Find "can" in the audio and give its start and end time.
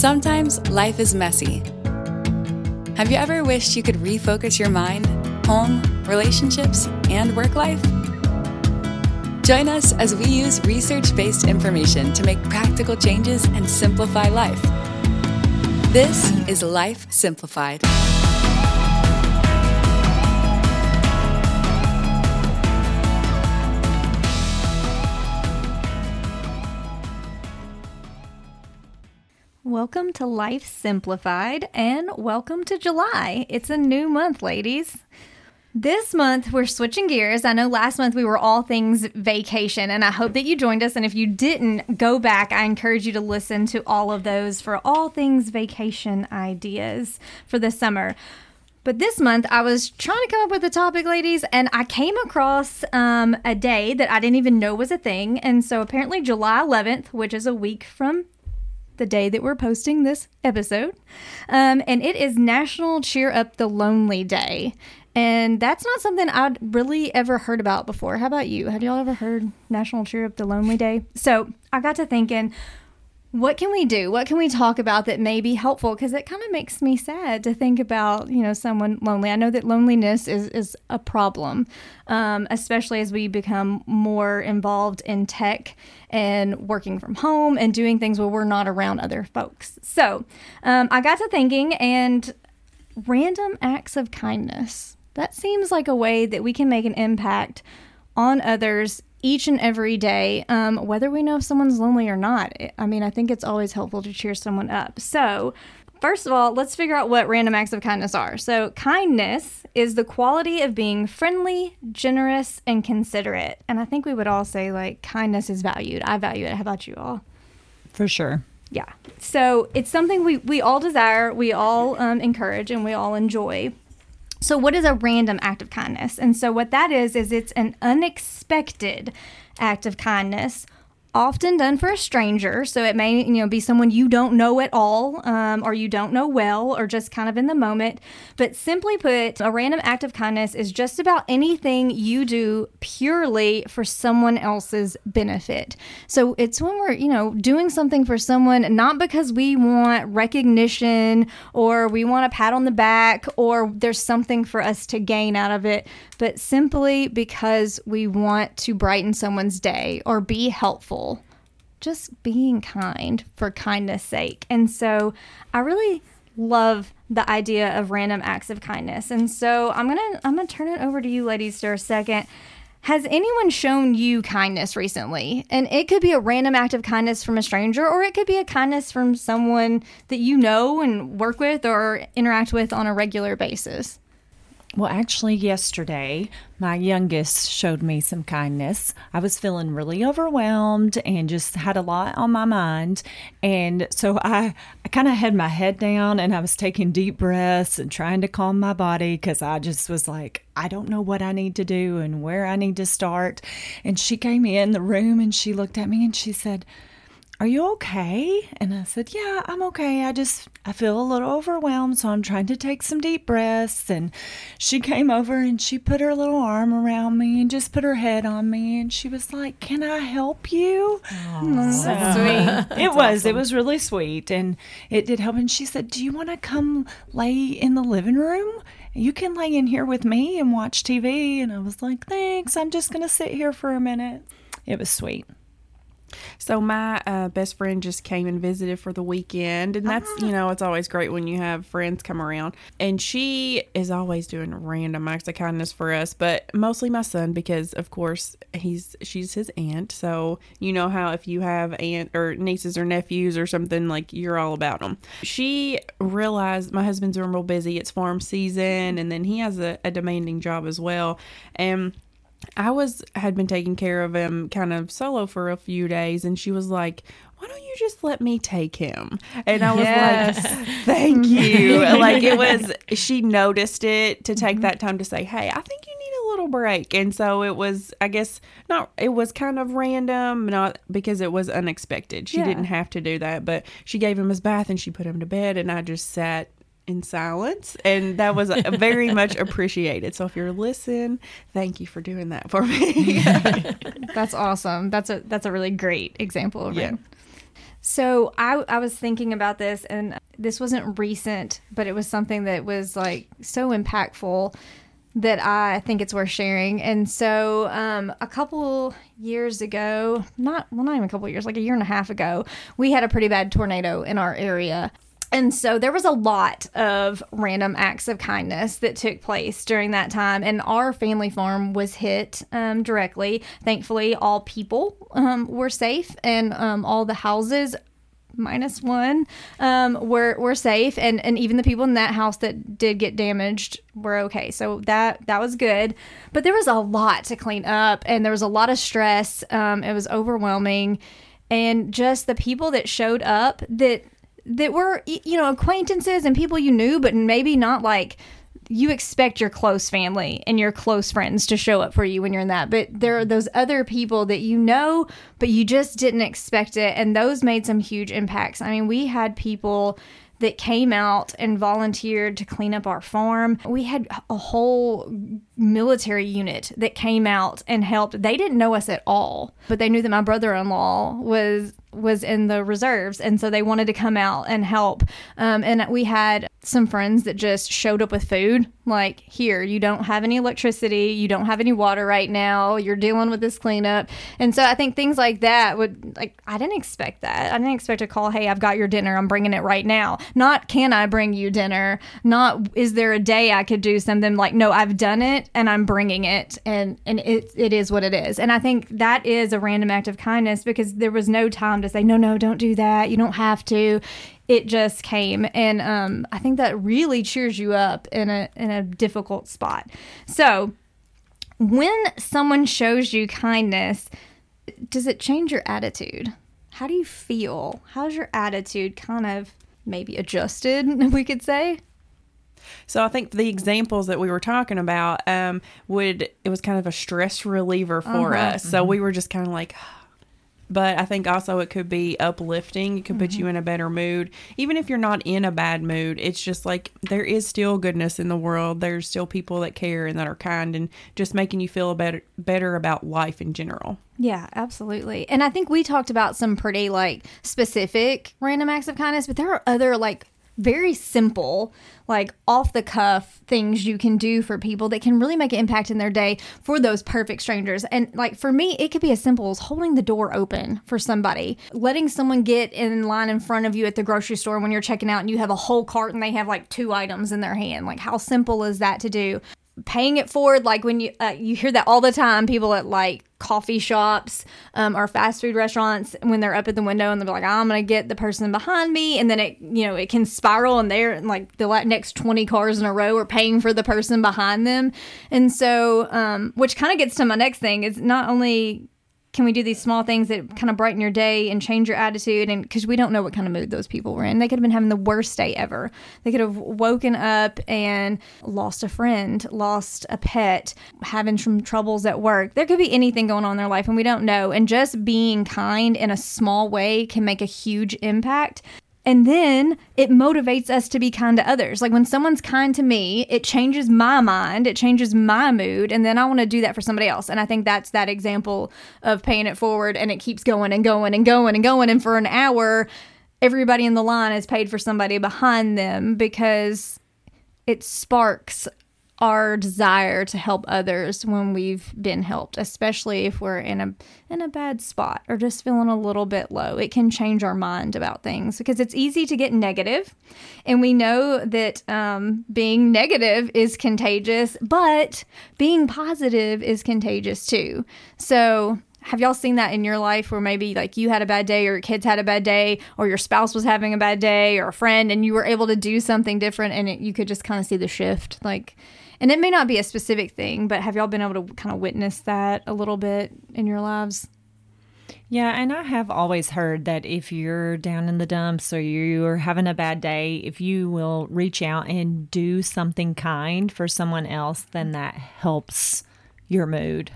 73.56-73.70, 74.26-74.36, 96.52-96.68, 219.58-219.82, 229.14-229.32, 390.68-390.92, 453.98-454.16, 455.02-455.18, 480.10-480.26, 489.32-489.44, 507.06-507.24, 536.90-537.10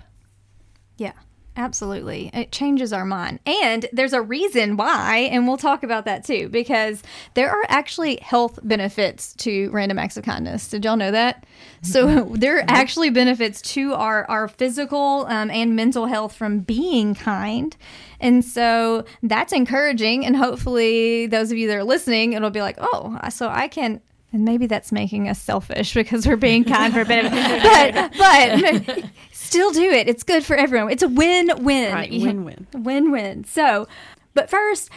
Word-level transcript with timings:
yeah 0.97 1.11
Absolutely. 1.57 2.29
It 2.33 2.51
changes 2.51 2.91
our 2.91 3.05
mind. 3.05 3.39
And 3.45 3.85
there's 3.93 4.11
a 4.11 4.21
reason 4.21 4.75
why, 4.75 5.29
and 5.31 5.47
we'll 5.47 5.55
talk 5.55 5.83
about 5.83 6.03
that 6.05 6.25
too, 6.25 6.49
because 6.49 7.01
there 7.33 7.49
are 7.49 7.63
actually 7.69 8.17
health 8.21 8.59
benefits 8.61 9.33
to 9.35 9.69
random 9.71 9.97
acts 9.97 10.17
of 10.17 10.25
kindness. 10.25 10.67
Did 10.67 10.83
y'all 10.83 10.97
know 10.97 11.11
that? 11.11 11.45
So 11.81 12.23
there 12.33 12.57
are 12.57 12.65
actually 12.67 13.09
benefits 13.09 13.61
to 13.73 13.93
our, 13.93 14.25
our 14.29 14.49
physical 14.49 15.25
um, 15.27 15.49
and 15.49 15.77
mental 15.77 16.07
health 16.07 16.35
from 16.35 16.59
being 16.59 17.15
kind. 17.15 17.75
And 18.19 18.43
so 18.43 19.05
that's 19.23 19.53
encouraging. 19.53 20.25
And 20.25 20.35
hopefully, 20.35 21.27
those 21.27 21.51
of 21.51 21.57
you 21.57 21.67
that 21.69 21.77
are 21.77 21.83
listening, 21.83 22.33
it'll 22.33 22.49
be 22.49 22.61
like, 22.61 22.77
oh, 22.79 23.17
so 23.29 23.47
I 23.47 23.69
can 23.69 24.01
and 24.35 24.43
maybe 24.43 24.67
that's 24.67 24.91
making 24.91 25.29
us 25.29 25.41
selfish 25.41 25.93
because 25.95 26.27
we're 26.27 26.35
being 26.35 26.65
kind 26.65 26.93
for 26.93 27.01
a 27.01 27.05
benefit. 27.05 27.63
but 28.17 28.97
but 28.97 29.05
still 29.55 29.71
do 29.71 29.89
it. 29.89 30.07
It's 30.07 30.23
good 30.23 30.45
for 30.45 30.55
everyone. 30.55 30.91
It's 30.91 31.03
a 31.03 31.07
win-win. 31.07 31.93
Right, 31.93 32.11
win-win. 32.11 32.67
Win-win. 32.73 33.43
So, 33.45 33.87
but 34.33 34.49
first, 34.49 34.89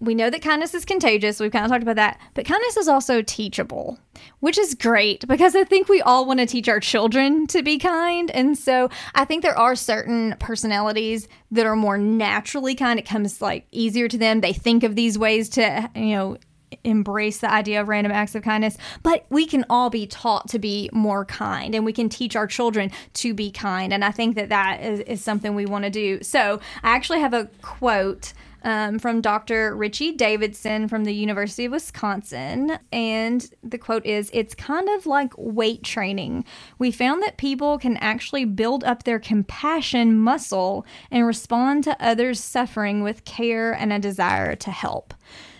we 0.00 0.14
know 0.14 0.30
that 0.30 0.42
kindness 0.42 0.74
is 0.74 0.84
contagious. 0.84 1.38
We've 1.38 1.52
kind 1.52 1.64
of 1.64 1.70
talked 1.70 1.82
about 1.82 1.96
that. 1.96 2.18
But 2.34 2.44
kindness 2.44 2.76
is 2.76 2.88
also 2.88 3.22
teachable, 3.22 3.98
which 4.40 4.58
is 4.58 4.74
great 4.74 5.26
because 5.28 5.54
I 5.54 5.64
think 5.64 5.88
we 5.88 6.00
all 6.02 6.26
want 6.26 6.40
to 6.40 6.46
teach 6.46 6.68
our 6.68 6.80
children 6.80 7.46
to 7.48 7.62
be 7.62 7.78
kind. 7.78 8.30
And 8.32 8.58
so 8.58 8.90
I 9.14 9.24
think 9.24 9.42
there 9.42 9.58
are 9.58 9.76
certain 9.76 10.34
personalities 10.40 11.28
that 11.52 11.66
are 11.66 11.76
more 11.76 11.98
naturally 11.98 12.74
kind. 12.74 12.98
It 12.98 13.06
comes 13.06 13.40
like 13.40 13.66
easier 13.70 14.08
to 14.08 14.18
them. 14.18 14.40
They 14.40 14.52
think 14.52 14.82
of 14.82 14.96
these 14.96 15.18
ways 15.18 15.48
to, 15.50 15.88
you 15.94 16.16
know, 16.16 16.36
embrace 16.84 17.38
the 17.38 17.50
idea 17.50 17.80
of 17.80 17.88
random 17.88 18.12
acts 18.12 18.34
of 18.34 18.42
kindness, 18.42 18.76
but 19.02 19.26
we 19.30 19.46
can 19.46 19.64
all 19.70 19.90
be 19.90 20.06
taught 20.06 20.48
to 20.48 20.58
be 20.58 20.90
more 20.92 21.24
kind 21.24 21.74
and 21.74 21.84
we 21.84 21.92
can 21.92 22.08
teach 22.08 22.36
our 22.36 22.46
children 22.46 22.90
to 23.14 23.34
be 23.34 23.50
kind. 23.50 23.92
And 23.92 24.04
I 24.04 24.10
think 24.10 24.36
that 24.36 24.48
that 24.48 24.82
is, 24.82 25.00
is 25.00 25.22
something 25.22 25.54
we 25.54 25.66
want 25.66 25.84
to 25.84 25.90
do. 25.90 26.22
So 26.22 26.60
I 26.82 26.94
actually 26.94 27.20
have 27.20 27.34
a 27.34 27.48
quote. 27.62 28.32
Um, 28.62 28.98
from 28.98 29.20
Dr. 29.20 29.76
Richie 29.76 30.10
Davidson 30.10 30.88
from 30.88 31.04
the 31.04 31.14
University 31.14 31.66
of 31.66 31.72
Wisconsin. 31.72 32.76
And 32.90 33.48
the 33.62 33.78
quote 33.78 34.04
is 34.04 34.28
It's 34.32 34.56
kind 34.56 34.88
of 34.88 35.06
like 35.06 35.32
weight 35.36 35.84
training. 35.84 36.44
We 36.76 36.90
found 36.90 37.22
that 37.22 37.36
people 37.36 37.78
can 37.78 37.96
actually 37.98 38.44
build 38.44 38.82
up 38.82 39.04
their 39.04 39.20
compassion 39.20 40.18
muscle 40.18 40.84
and 41.12 41.24
respond 41.24 41.84
to 41.84 42.02
others' 42.04 42.40
suffering 42.40 43.04
with 43.04 43.24
care 43.24 43.70
and 43.70 43.92
a 43.92 44.00
desire 44.00 44.56
to 44.56 44.70
help. 44.72 45.14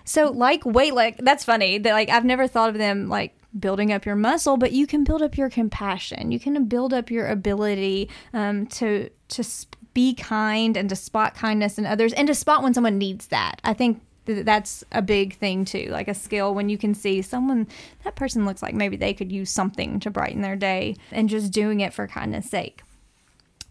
So 0.07 0.31
like 0.31 0.65
weight, 0.65 0.95
like 0.95 1.19
that's 1.19 1.45
funny. 1.45 1.79
That 1.79 1.93
like 1.93 2.09
I've 2.09 2.25
never 2.25 2.47
thought 2.47 2.71
of 2.71 2.79
them 2.79 3.09
like 3.09 3.37
building 3.59 3.93
up 3.93 4.07
your 4.07 4.17
muscle, 4.17 4.57
but 4.57 4.73
you 4.73 4.87
can 4.87 5.05
build 5.05 5.21
up 5.21 5.37
your 5.37 5.51
compassion. 5.51 6.33
You 6.33 6.41
can 6.41 6.65
build 6.65 6.95
up 6.95 7.11
your 7.11 7.29
ability 7.29 8.09
um, 8.33 8.67
to 8.69 9.11
to 9.29 9.45
be 9.93 10.15
kind 10.15 10.77
and 10.77 10.89
to 10.89 10.97
spot 10.97 11.35
kindness 11.35 11.79
in 11.79 11.87
others 11.87 12.13
and 12.13 12.29
to 12.29 12.35
spot 12.35 12.63
when 12.63 12.73
someone 12.73 12.99
needs 12.99 13.27
that. 13.29 13.61
I 13.65 13.75
think 13.75 14.01
that's 14.27 14.85
a 14.91 15.01
big 15.01 15.37
thing 15.37 15.65
too 15.65 15.87
like 15.91 16.09
a 16.09 16.15
skill 16.15 16.53
when 16.53 16.69
you 16.69 16.77
can 16.77 16.95
see 16.95 17.23
someone 17.23 17.65
that 18.03 18.17
person 18.17 18.45
looks 18.45 18.61
like 18.61 18.75
maybe 18.75 18.97
they 18.97 19.15
could 19.15 19.31
use 19.31 19.51
something 19.51 20.01
to 20.01 20.11
brighten 20.11 20.43
their 20.43 20.57
day 20.57 20.97
and 21.13 21.29
just 21.29 21.53
doing 21.53 21.79
it 21.79 21.95
for 21.95 22.09
kindness 22.09 22.51
sake 22.51 22.83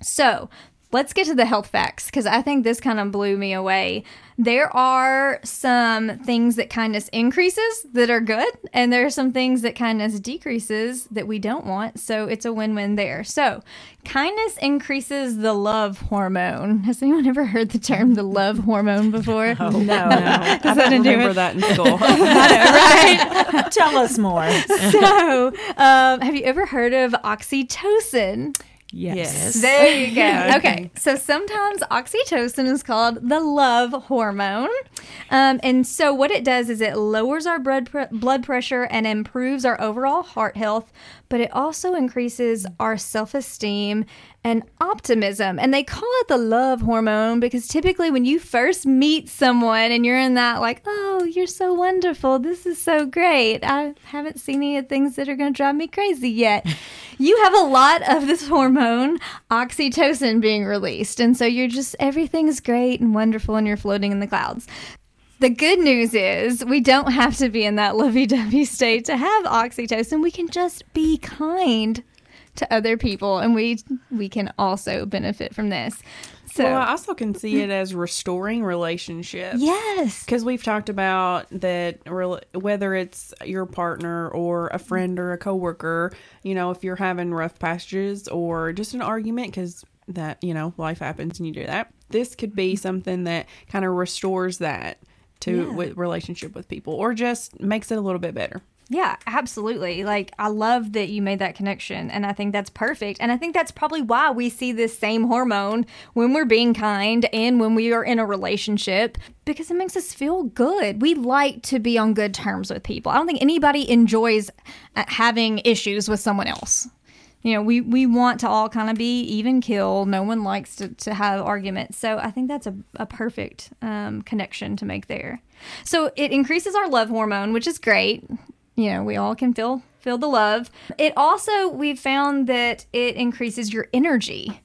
so 0.01 0.50
let's 0.92 1.13
get 1.13 1.27
to 1.27 1.36
the 1.36 1.46
health 1.46 1.68
facts 1.68 2.06
because 2.06 2.25
I 2.25 2.42
think 2.42 2.63
this 2.63 2.80
kind 2.80 3.00
of 3.00 3.12
blew 3.12 3.38
me 3.38 3.54
away. 3.54 4.04
There 4.38 4.75
are 4.75 5.39
some 5.44 6.20
things 6.20 6.58
that 6.58 6.70
kindness 6.70 7.08
increases 7.10 7.86
that 7.94 8.10
are 8.10 8.20
good, 8.20 8.54
and 8.74 8.92
there 8.92 9.06
are 9.06 9.10
some 9.10 9.32
things 9.32 9.62
that 9.62 9.75
kindness 9.75 10.20
decreases 10.20 11.06
that 11.06 11.25
we 11.25 11.39
don't 11.39 11.65
want. 11.65 12.00
So 12.00 12.27
it's 12.27 12.44
a 12.44 12.51
win 12.51 12.75
win 12.75 12.96
there. 12.96 13.24
So, 13.24 13.63
kindness 14.04 14.58
increases 14.58 15.38
the 15.38 15.54
love 15.54 16.00
hormone. 16.01 16.80
Has 16.84 17.01
anyone 17.01 17.25
ever 17.27 17.46
heard 17.46 17.70
the 17.70 17.80
term 17.80 18.15
the 18.15 18.24
love 18.24 18.60
hormone 18.60 19.12
before? 19.12 19.56
Oh, 19.65 19.70
no. 19.70 19.80
no. 19.80 20.06
I 20.10 20.60
don't 20.62 20.92
remember 21.06 21.34
that 21.34 21.56
in 21.56 21.62
school. 21.62 21.98
right? 21.98 23.72
Tell 23.72 23.98
us 23.98 24.18
more. 24.18 24.46
So, 24.92 25.48
um, 25.77 26.22
have 26.22 26.36
you 26.36 26.44
ever 26.44 26.65
heard 26.65 26.94
of 26.94 27.13
oxytocin? 27.13 28.56
Yes. 28.92 29.34
yes. 29.34 29.62
There 29.62 29.98
you 29.98 30.15
go. 30.15 30.51
okay. 30.58 30.92
So 30.96 31.15
sometimes 31.15 31.82
oxytocin 31.92 32.65
is 32.65 32.84
called 32.84 33.27
the 33.27 33.39
love 33.39 33.92
hormone. 34.06 34.70
Um, 35.30 35.60
and 35.63 35.86
so 35.86 36.13
what 36.13 36.32
it 36.32 36.44
does 36.44 36.70
is 36.70 36.82
it 36.82 36.96
lowers 36.96 37.46
our 37.46 37.60
blood, 37.60 37.89
pre- 37.89 38.06
blood 38.12 38.44
pressure 38.44 38.84
and 38.84 39.08
improves 39.08 39.65
our 39.65 39.80
overall 39.82 40.22
heart 40.22 40.56
health, 40.56 40.94
but 41.30 41.42
it 41.42 41.51
also 41.51 41.96
increases 41.96 42.65
our 42.80 42.98
self 42.98 43.34
esteem 43.34 44.06
and 44.46 44.62
optimism. 44.80 45.58
And 45.58 45.74
they 45.74 45.84
call 45.84 46.08
it 46.22 46.27
the 46.27 46.38
love 46.38 46.82
hormone 46.82 47.39
because 47.39 47.68
typically 47.68 48.12
when 48.12 48.25
you 48.25 48.38
first 48.39 48.86
meet 48.86 49.27
someone 49.27 49.92
and 49.92 50.06
you're 50.06 50.20
in 50.20 50.36
that, 50.36 50.62
like, 50.62 50.84
oh, 50.86 51.24
you're 51.24 51.48
so 51.48 51.74
wonderful. 51.74 52.38
This 52.38 52.68
is 52.68 52.80
so 52.80 53.08
great. 53.08 53.63
I 53.63 53.96
haven't 54.04 54.39
seen 54.39 54.58
any 54.58 54.77
of 54.77 54.88
things 54.88 55.15
that 55.15 55.27
are 55.27 55.36
going 55.36 55.51
to 55.51 55.58
drive 55.58 55.75
me 55.75 55.88
crazy 55.88 56.30
yet. 56.30 56.68
you 57.18 57.36
have 57.44 57.56
a 57.56 57.65
lot 57.65 58.08
of 58.08 58.27
this 58.27 58.48
hormone, 58.48 58.85
oxytocin, 59.51 60.42
being 60.42 60.65
released. 60.65 61.20
And 61.20 61.36
so 61.36 61.46
you're 61.46 61.68
just, 61.68 61.96
everything's 62.00 62.60
great 62.60 63.00
and 63.00 63.13
wonderful 63.13 63.56
and 63.56 63.68
you're 63.68 63.77
floating 63.77 64.12
in 64.12 64.20
the 64.20 64.27
clouds. 64.27 64.68
The 65.39 65.50
good 65.50 65.80
news 65.80 66.13
is 66.13 66.63
we 66.63 66.80
don't 66.80 67.12
have 67.12 67.38
to 67.38 67.50
be 67.50 67.65
in 67.65 67.75
that 67.75 67.98
lovey 67.98 68.25
dovey 68.25 68.65
state 68.65 69.06
to 69.06 69.18
have 69.18 69.44
oxytocin. 69.46 70.24
We 70.24 70.32
can 70.32 70.50
just 70.50 70.84
be 70.94 71.18
kind 71.18 72.04
to 72.56 72.74
other 72.74 72.96
people 72.98 73.39
and 73.39 73.54
we 73.54 73.80
we 74.12 74.30
can 74.30 74.51
also 74.58 75.06
benefit 75.06 75.54
from 75.54 75.70
this. 75.70 76.01
So 76.56 76.64
well, 76.64 76.82
I 76.82 76.92
also 76.92 77.14
can 77.14 77.36
see 77.36 77.60
it 77.60 77.70
as 77.70 77.94
restoring 77.94 78.64
relationships. 78.64 79.58
Yes. 79.60 80.24
Because 80.24 80.46
we've 80.46 80.64
talked 80.64 80.88
about 80.88 81.48
that 81.52 82.00
whether 82.54 82.96
it's 82.96 83.34
your 83.44 83.66
partner 83.66 84.30
or 84.30 84.70
a 84.70 84.80
friend 84.80 85.20
or 85.20 85.34
a 85.34 85.38
coworker, 85.38 86.14
you 86.44 86.56
know, 86.56 86.72
if 86.72 86.82
you're 86.82 86.96
having 86.96 87.34
rough 87.34 87.60
passages 87.60 88.30
or 88.30 88.72
just 88.72 88.94
an 88.94 89.02
argument, 89.02 89.52
because 89.52 89.84
that, 90.08 90.42
you 90.42 90.54
know, 90.54 90.74
life 90.78 91.00
happens 91.00 91.40
and 91.40 91.48
you 91.48 91.54
do 91.54 91.66
that. 91.66 91.92
This 92.08 92.36
could 92.36 92.56
be 92.56 92.72
mm-hmm. 92.72 92.82
something 92.82 93.26
that 93.26 93.48
kind 93.68 93.84
of 93.84 93.92
restores 93.92 94.60
that 94.60 95.00
to 95.42 95.58
yeah. 95.58 95.74
with 95.74 95.98
relationship 95.98 96.56
with 96.56 96.70
people 96.70 96.94
or 96.94 97.14
just 97.14 97.60
makes 97.60 97.92
it 97.92 97.98
a 97.98 98.02
little 98.02 98.20
bit 98.20 98.34
better. 98.34 98.62
Yeah, 98.88 99.15
absolutely. 99.25 100.04
Like, 100.04 100.32
I 100.38 100.48
love 100.48 100.94
that 100.94 101.10
you 101.10 101.22
made 101.22 101.39
that 101.39 101.56
connection. 101.56 102.12
And 102.12 102.24
I 102.25 102.34
think 102.34 102.51
that's 102.51 102.70
perfect. 102.70 103.20
And 103.20 103.32
I 103.32 103.38
think 103.38 103.56
that's 103.56 103.72
probably 103.72 104.01
why 104.01 104.30
we 104.30 104.50
see 104.50 104.72
this 104.72 104.98
same 104.98 105.27
hormone 105.27 105.88
when 106.13 106.34
we're 106.34 106.46
being 106.46 106.74
kind 106.75 107.25
and 107.34 107.60
when 107.60 107.74
we 107.74 107.92
are 107.94 108.04
in 108.04 108.20
a 108.20 108.25
relationship 108.25 109.18
because 109.44 109.72
it 109.72 109.75
makes 109.75 109.96
us 109.96 110.13
feel 110.13 110.44
good. 110.44 111.01
We 111.01 111.15
like 111.15 111.63
to 111.63 111.80
be 111.80 111.98
on 111.98 112.13
good 112.13 112.34
terms 112.34 112.70
with 112.70 112.84
people. 112.84 113.12
I 113.12 113.15
don't 113.15 113.25
think 113.25 113.42
anybody 113.42 113.89
enjoys 113.89 114.51
uh, 114.96 115.04
having 115.08 115.62
issues 115.65 116.08
with 116.08 116.20
someone 116.20 116.48
else. 116.48 116.88
You 117.42 117.54
know, 117.54 117.62
we, 117.62 117.82
we 117.82 118.08
want 118.08 118.39
to 118.39 118.48
all 118.48 118.70
kind 118.70 118.89
of 118.89 118.98
be 118.98 119.22
even 119.22 119.62
kill. 119.62 120.06
No 120.06 120.24
one 120.24 120.44
likes 120.44 120.75
to, 120.77 120.89
to 120.89 121.13
have 121.13 121.42
arguments. 121.42 121.98
So 121.98 122.18
I 122.18 122.32
think 122.32 122.48
that's 122.48 122.65
a, 122.65 122.75
a 122.96 123.06
perfect 123.06 123.72
um, 123.84 124.24
connection 124.24 124.75
to 124.77 124.86
make 124.86 125.08
there. 125.08 125.42
So 125.84 126.12
it 126.15 126.32
increases 126.32 126.74
our 126.74 126.89
love 126.89 127.10
hormone, 127.10 127.54
which 127.54 127.68
is 127.68 127.77
great 127.77 128.24
you 128.75 128.91
know, 128.91 129.03
we 129.03 129.17
all 129.17 129.36
can 129.36 129.53
feel 129.53 129.82
feel 130.00 130.17
the 130.17 130.27
love. 130.27 130.70
It 130.98 131.13
also 131.17 131.67
we 131.67 131.96
found 131.96 132.48
that 132.48 132.86
it 132.94 133.15
increases 133.15 133.74
your 133.74 133.88
energy. 133.91 134.62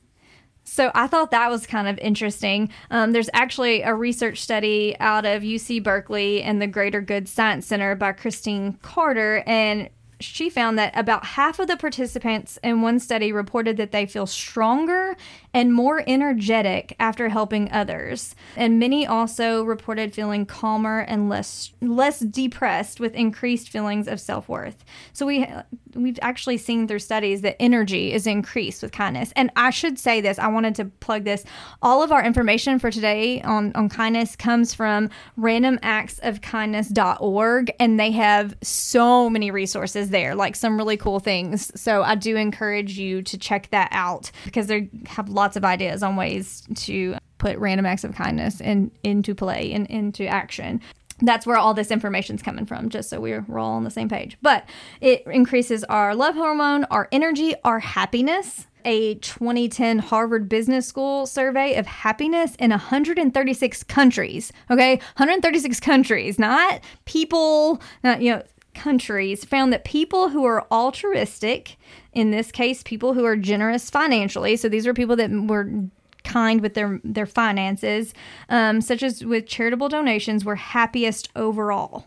So 0.65 0.93
I 0.95 1.07
thought 1.07 1.31
that 1.33 1.51
was 1.51 1.67
kind 1.67 1.89
of 1.89 1.99
interesting. 1.99 2.71
Um, 2.91 3.13
there's 3.13 3.31
actually 3.33 3.83
a 3.83 3.95
research 3.95 4.41
study 4.41 4.95
out 5.01 5.25
of 5.25 5.43
UC 5.43 5.83
Berkeley 5.83 6.43
and 6.43 6.63
the 6.63 6.67
Greater 6.67 7.01
Good 7.01 7.29
Science 7.29 7.67
Center 7.67 7.97
by 7.97 8.13
Christine 8.13 8.75
Carter, 8.75 9.43
and 9.47 9.89
she 10.21 10.51
found 10.51 10.79
that 10.79 10.97
about 10.97 11.25
half 11.25 11.59
of 11.59 11.67
the 11.67 11.77
participants 11.77 12.59
in 12.63 12.83
one 12.83 12.99
study 12.99 13.33
reported 13.33 13.79
that 13.79 13.91
they 13.91 14.07
feel 14.07 14.27
stronger 14.27 15.17
and 15.53 15.75
more 15.75 16.05
energetic 16.07 16.95
after 17.01 17.29
helping 17.29 17.71
others. 17.73 18.37
And 18.57 18.79
many 18.79 19.07
also 19.07 19.65
reported 19.65 20.15
feeling 20.15 20.47
calmer 20.47 21.01
and 21.01 21.29
less 21.29 21.73
less 21.81 22.21
depressed 22.21 23.01
with 23.01 23.15
increased 23.15 23.69
feelings 23.69 24.07
of 24.07 24.21
self-worth. 24.21 24.85
So 25.13 25.27
we 25.27 25.47
we've 25.95 26.19
actually 26.23 26.59
seen 26.59 26.87
through 26.87 27.01
studies 27.01 27.41
that 27.41 27.61
energy 27.61 28.13
is 28.13 28.27
increased 28.27 28.83
with 28.83 28.93
kindness. 28.93 29.33
And 29.35 29.51
I 29.57 29.71
should 29.71 29.99
say 29.99 30.21
this, 30.21 30.39
I 30.39 30.49
wanted 30.49 30.75
to 30.77 30.85
plug 30.85 31.25
this. 31.25 31.45
All 31.83 32.03
of 32.03 32.13
our 32.13 32.23
information 32.25 32.79
for 32.79 32.91
today 32.91 33.41
on 33.43 33.73
on 33.75 33.89
kindness 33.89 34.37
comes 34.37 34.75
from 34.75 35.11
randomactsofkindness.org 35.39 37.73
and 37.81 37.99
they 37.99 38.11
have 38.13 38.55
so 38.63 39.29
many 39.29 39.51
resources 39.51 40.11
there, 40.11 40.35
like 40.35 40.55
some 40.55 40.77
really 40.77 40.97
cool 40.97 41.19
things. 41.19 41.73
So 41.81 42.03
I 42.03 42.15
do 42.15 42.37
encourage 42.37 42.99
you 42.99 43.23
to 43.23 43.39
check 43.39 43.71
that 43.71 43.89
out 43.91 44.31
because 44.45 44.69
they 44.69 44.91
have 45.07 45.29
lots 45.41 45.57
of 45.57 45.65
ideas 45.65 46.03
on 46.03 46.17
ways 46.17 46.63
to 46.75 47.17
put 47.39 47.57
random 47.59 47.87
acts 47.87 48.05
of 48.05 48.15
kindness 48.15 48.61
in, 48.61 48.91
into 49.03 49.35
play 49.35 49.73
and 49.73 49.87
into 49.87 50.27
action 50.27 50.81
that's 51.23 51.47
where 51.47 51.57
all 51.57 51.75
this 51.75 51.91
information 51.91 52.37
is 52.37 52.43
coming 52.43 52.67
from, 52.67 52.89
just 52.89 53.11
so 53.11 53.21
we're, 53.21 53.45
we're 53.47 53.59
all 53.59 53.73
on 53.73 53.85
the 53.85 53.91
same 53.91 54.09
page. 54.09 54.37
But 54.43 54.67
it 55.01 55.23
increases 55.27 55.85
our 55.85 56.15
love 56.15 56.35
hormone, 56.35 56.85
our 56.85 57.09
energy, 57.13 57.55
our 57.65 57.79
happiness. 57.79 58.67
a 58.87 59.17
2010 59.17 59.99
Harvard 59.99 60.49
Business 60.49 60.87
School 60.87 61.27
survey 61.27 61.75
of 61.75 61.87
happiness 61.87 62.55
in 62.55 62.71
136 62.71 63.83
countries. 63.83 64.51
Okay, 64.71 64.93
136 65.17 65.79
countries, 65.81 66.39
not 66.39 66.81
people, 67.05 67.83
not, 68.03 68.23
you 68.23 68.33
know, 68.33 68.43
countries, 68.75 69.45
found 69.45 69.73
that 69.73 69.85
people 69.85 70.29
who 70.31 70.45
are 70.45 70.67
altruistic, 70.71 71.77
in 72.13 72.31
this 72.31 72.51
case, 72.53 72.83
people 72.83 73.15
who 73.15 73.25
are 73.25 73.37
generous 73.37 73.91
financially, 73.91 74.57
so 74.57 74.69
these 74.69 74.87
are 74.87 74.95
people 74.95 75.17
that 75.17 75.31
were 75.31 75.71
kind 76.25 76.61
with 76.61 76.75
their 76.75 77.01
their 77.03 77.27
finances, 77.27 78.15
um, 78.49 78.81
such 78.81 79.03
as 79.03 79.25
with 79.25 79.47
charitable 79.47 79.89
donations, 79.89 80.45
were 80.45 80.57
happiest 80.57 81.29
overall. 81.35 82.07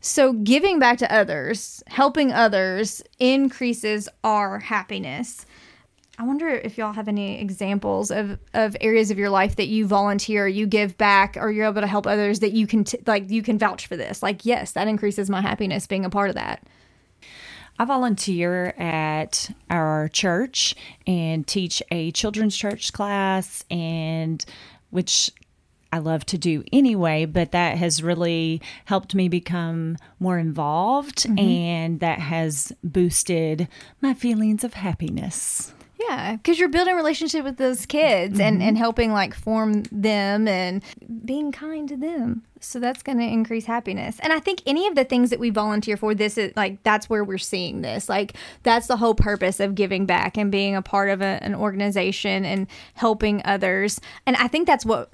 So, 0.00 0.32
giving 0.32 0.78
back 0.78 0.98
to 0.98 1.12
others, 1.12 1.82
helping 1.88 2.32
others 2.32 3.02
increases 3.18 4.08
our 4.22 4.60
happiness. 4.60 5.44
I 6.20 6.24
wonder 6.24 6.48
if 6.48 6.76
y'all 6.76 6.92
have 6.94 7.06
any 7.06 7.40
examples 7.40 8.10
of, 8.10 8.40
of 8.52 8.76
areas 8.80 9.12
of 9.12 9.18
your 9.18 9.30
life 9.30 9.54
that 9.54 9.68
you 9.68 9.86
volunteer, 9.86 10.48
you 10.48 10.66
give 10.66 10.98
back, 10.98 11.36
or 11.38 11.52
you're 11.52 11.66
able 11.66 11.80
to 11.80 11.86
help 11.86 12.08
others 12.08 12.40
that 12.40 12.50
you 12.52 12.66
can 12.66 12.82
t- 12.82 12.98
like 13.06 13.30
you 13.30 13.40
can 13.40 13.56
vouch 13.56 13.86
for 13.86 13.96
this. 13.96 14.20
Like, 14.20 14.44
yes, 14.44 14.72
that 14.72 14.88
increases 14.88 15.30
my 15.30 15.40
happiness 15.40 15.86
being 15.86 16.04
a 16.04 16.10
part 16.10 16.28
of 16.28 16.34
that. 16.34 16.66
I 17.78 17.84
volunteer 17.84 18.74
at 18.76 19.48
our 19.70 20.08
church 20.08 20.74
and 21.06 21.46
teach 21.46 21.80
a 21.92 22.10
children's 22.10 22.56
church 22.56 22.92
class, 22.92 23.64
and 23.70 24.44
which 24.90 25.30
I 25.92 25.98
love 25.98 26.26
to 26.26 26.38
do 26.38 26.64
anyway, 26.72 27.26
but 27.26 27.52
that 27.52 27.78
has 27.78 28.02
really 28.02 28.60
helped 28.86 29.14
me 29.14 29.28
become 29.28 29.96
more 30.18 30.38
involved 30.38 31.18
mm-hmm. 31.18 31.38
and 31.38 32.00
that 32.00 32.18
has 32.18 32.72
boosted 32.82 33.68
my 34.00 34.14
feelings 34.14 34.64
of 34.64 34.74
happiness. 34.74 35.72
Yeah, 35.98 36.36
because 36.36 36.58
you're 36.58 36.68
building 36.68 36.94
relationship 36.94 37.44
with 37.44 37.56
those 37.56 37.84
kids 37.86 38.34
mm-hmm. 38.34 38.42
and, 38.42 38.62
and 38.62 38.78
helping 38.78 39.12
like 39.12 39.34
form 39.34 39.82
them 39.90 40.46
and 40.46 40.82
being 41.24 41.50
kind 41.50 41.88
to 41.88 41.96
them. 41.96 42.44
So 42.60 42.80
that's 42.80 43.02
going 43.02 43.18
to 43.18 43.24
increase 43.24 43.66
happiness. 43.66 44.18
And 44.20 44.32
I 44.32 44.40
think 44.40 44.62
any 44.66 44.86
of 44.86 44.94
the 44.94 45.04
things 45.04 45.30
that 45.30 45.38
we 45.38 45.50
volunteer 45.50 45.96
for, 45.96 46.14
this 46.14 46.38
is 46.38 46.52
like, 46.56 46.82
that's 46.82 47.08
where 47.08 47.24
we're 47.24 47.38
seeing 47.38 47.82
this. 47.82 48.08
Like, 48.08 48.34
that's 48.62 48.86
the 48.86 48.96
whole 48.96 49.14
purpose 49.14 49.60
of 49.60 49.74
giving 49.74 50.06
back 50.06 50.36
and 50.36 50.50
being 50.50 50.74
a 50.74 50.82
part 50.82 51.10
of 51.10 51.20
a, 51.20 51.38
an 51.42 51.54
organization 51.54 52.44
and 52.44 52.66
helping 52.94 53.42
others. 53.44 54.00
And 54.26 54.36
I 54.36 54.48
think 54.48 54.66
that's 54.66 54.84
what, 54.84 55.10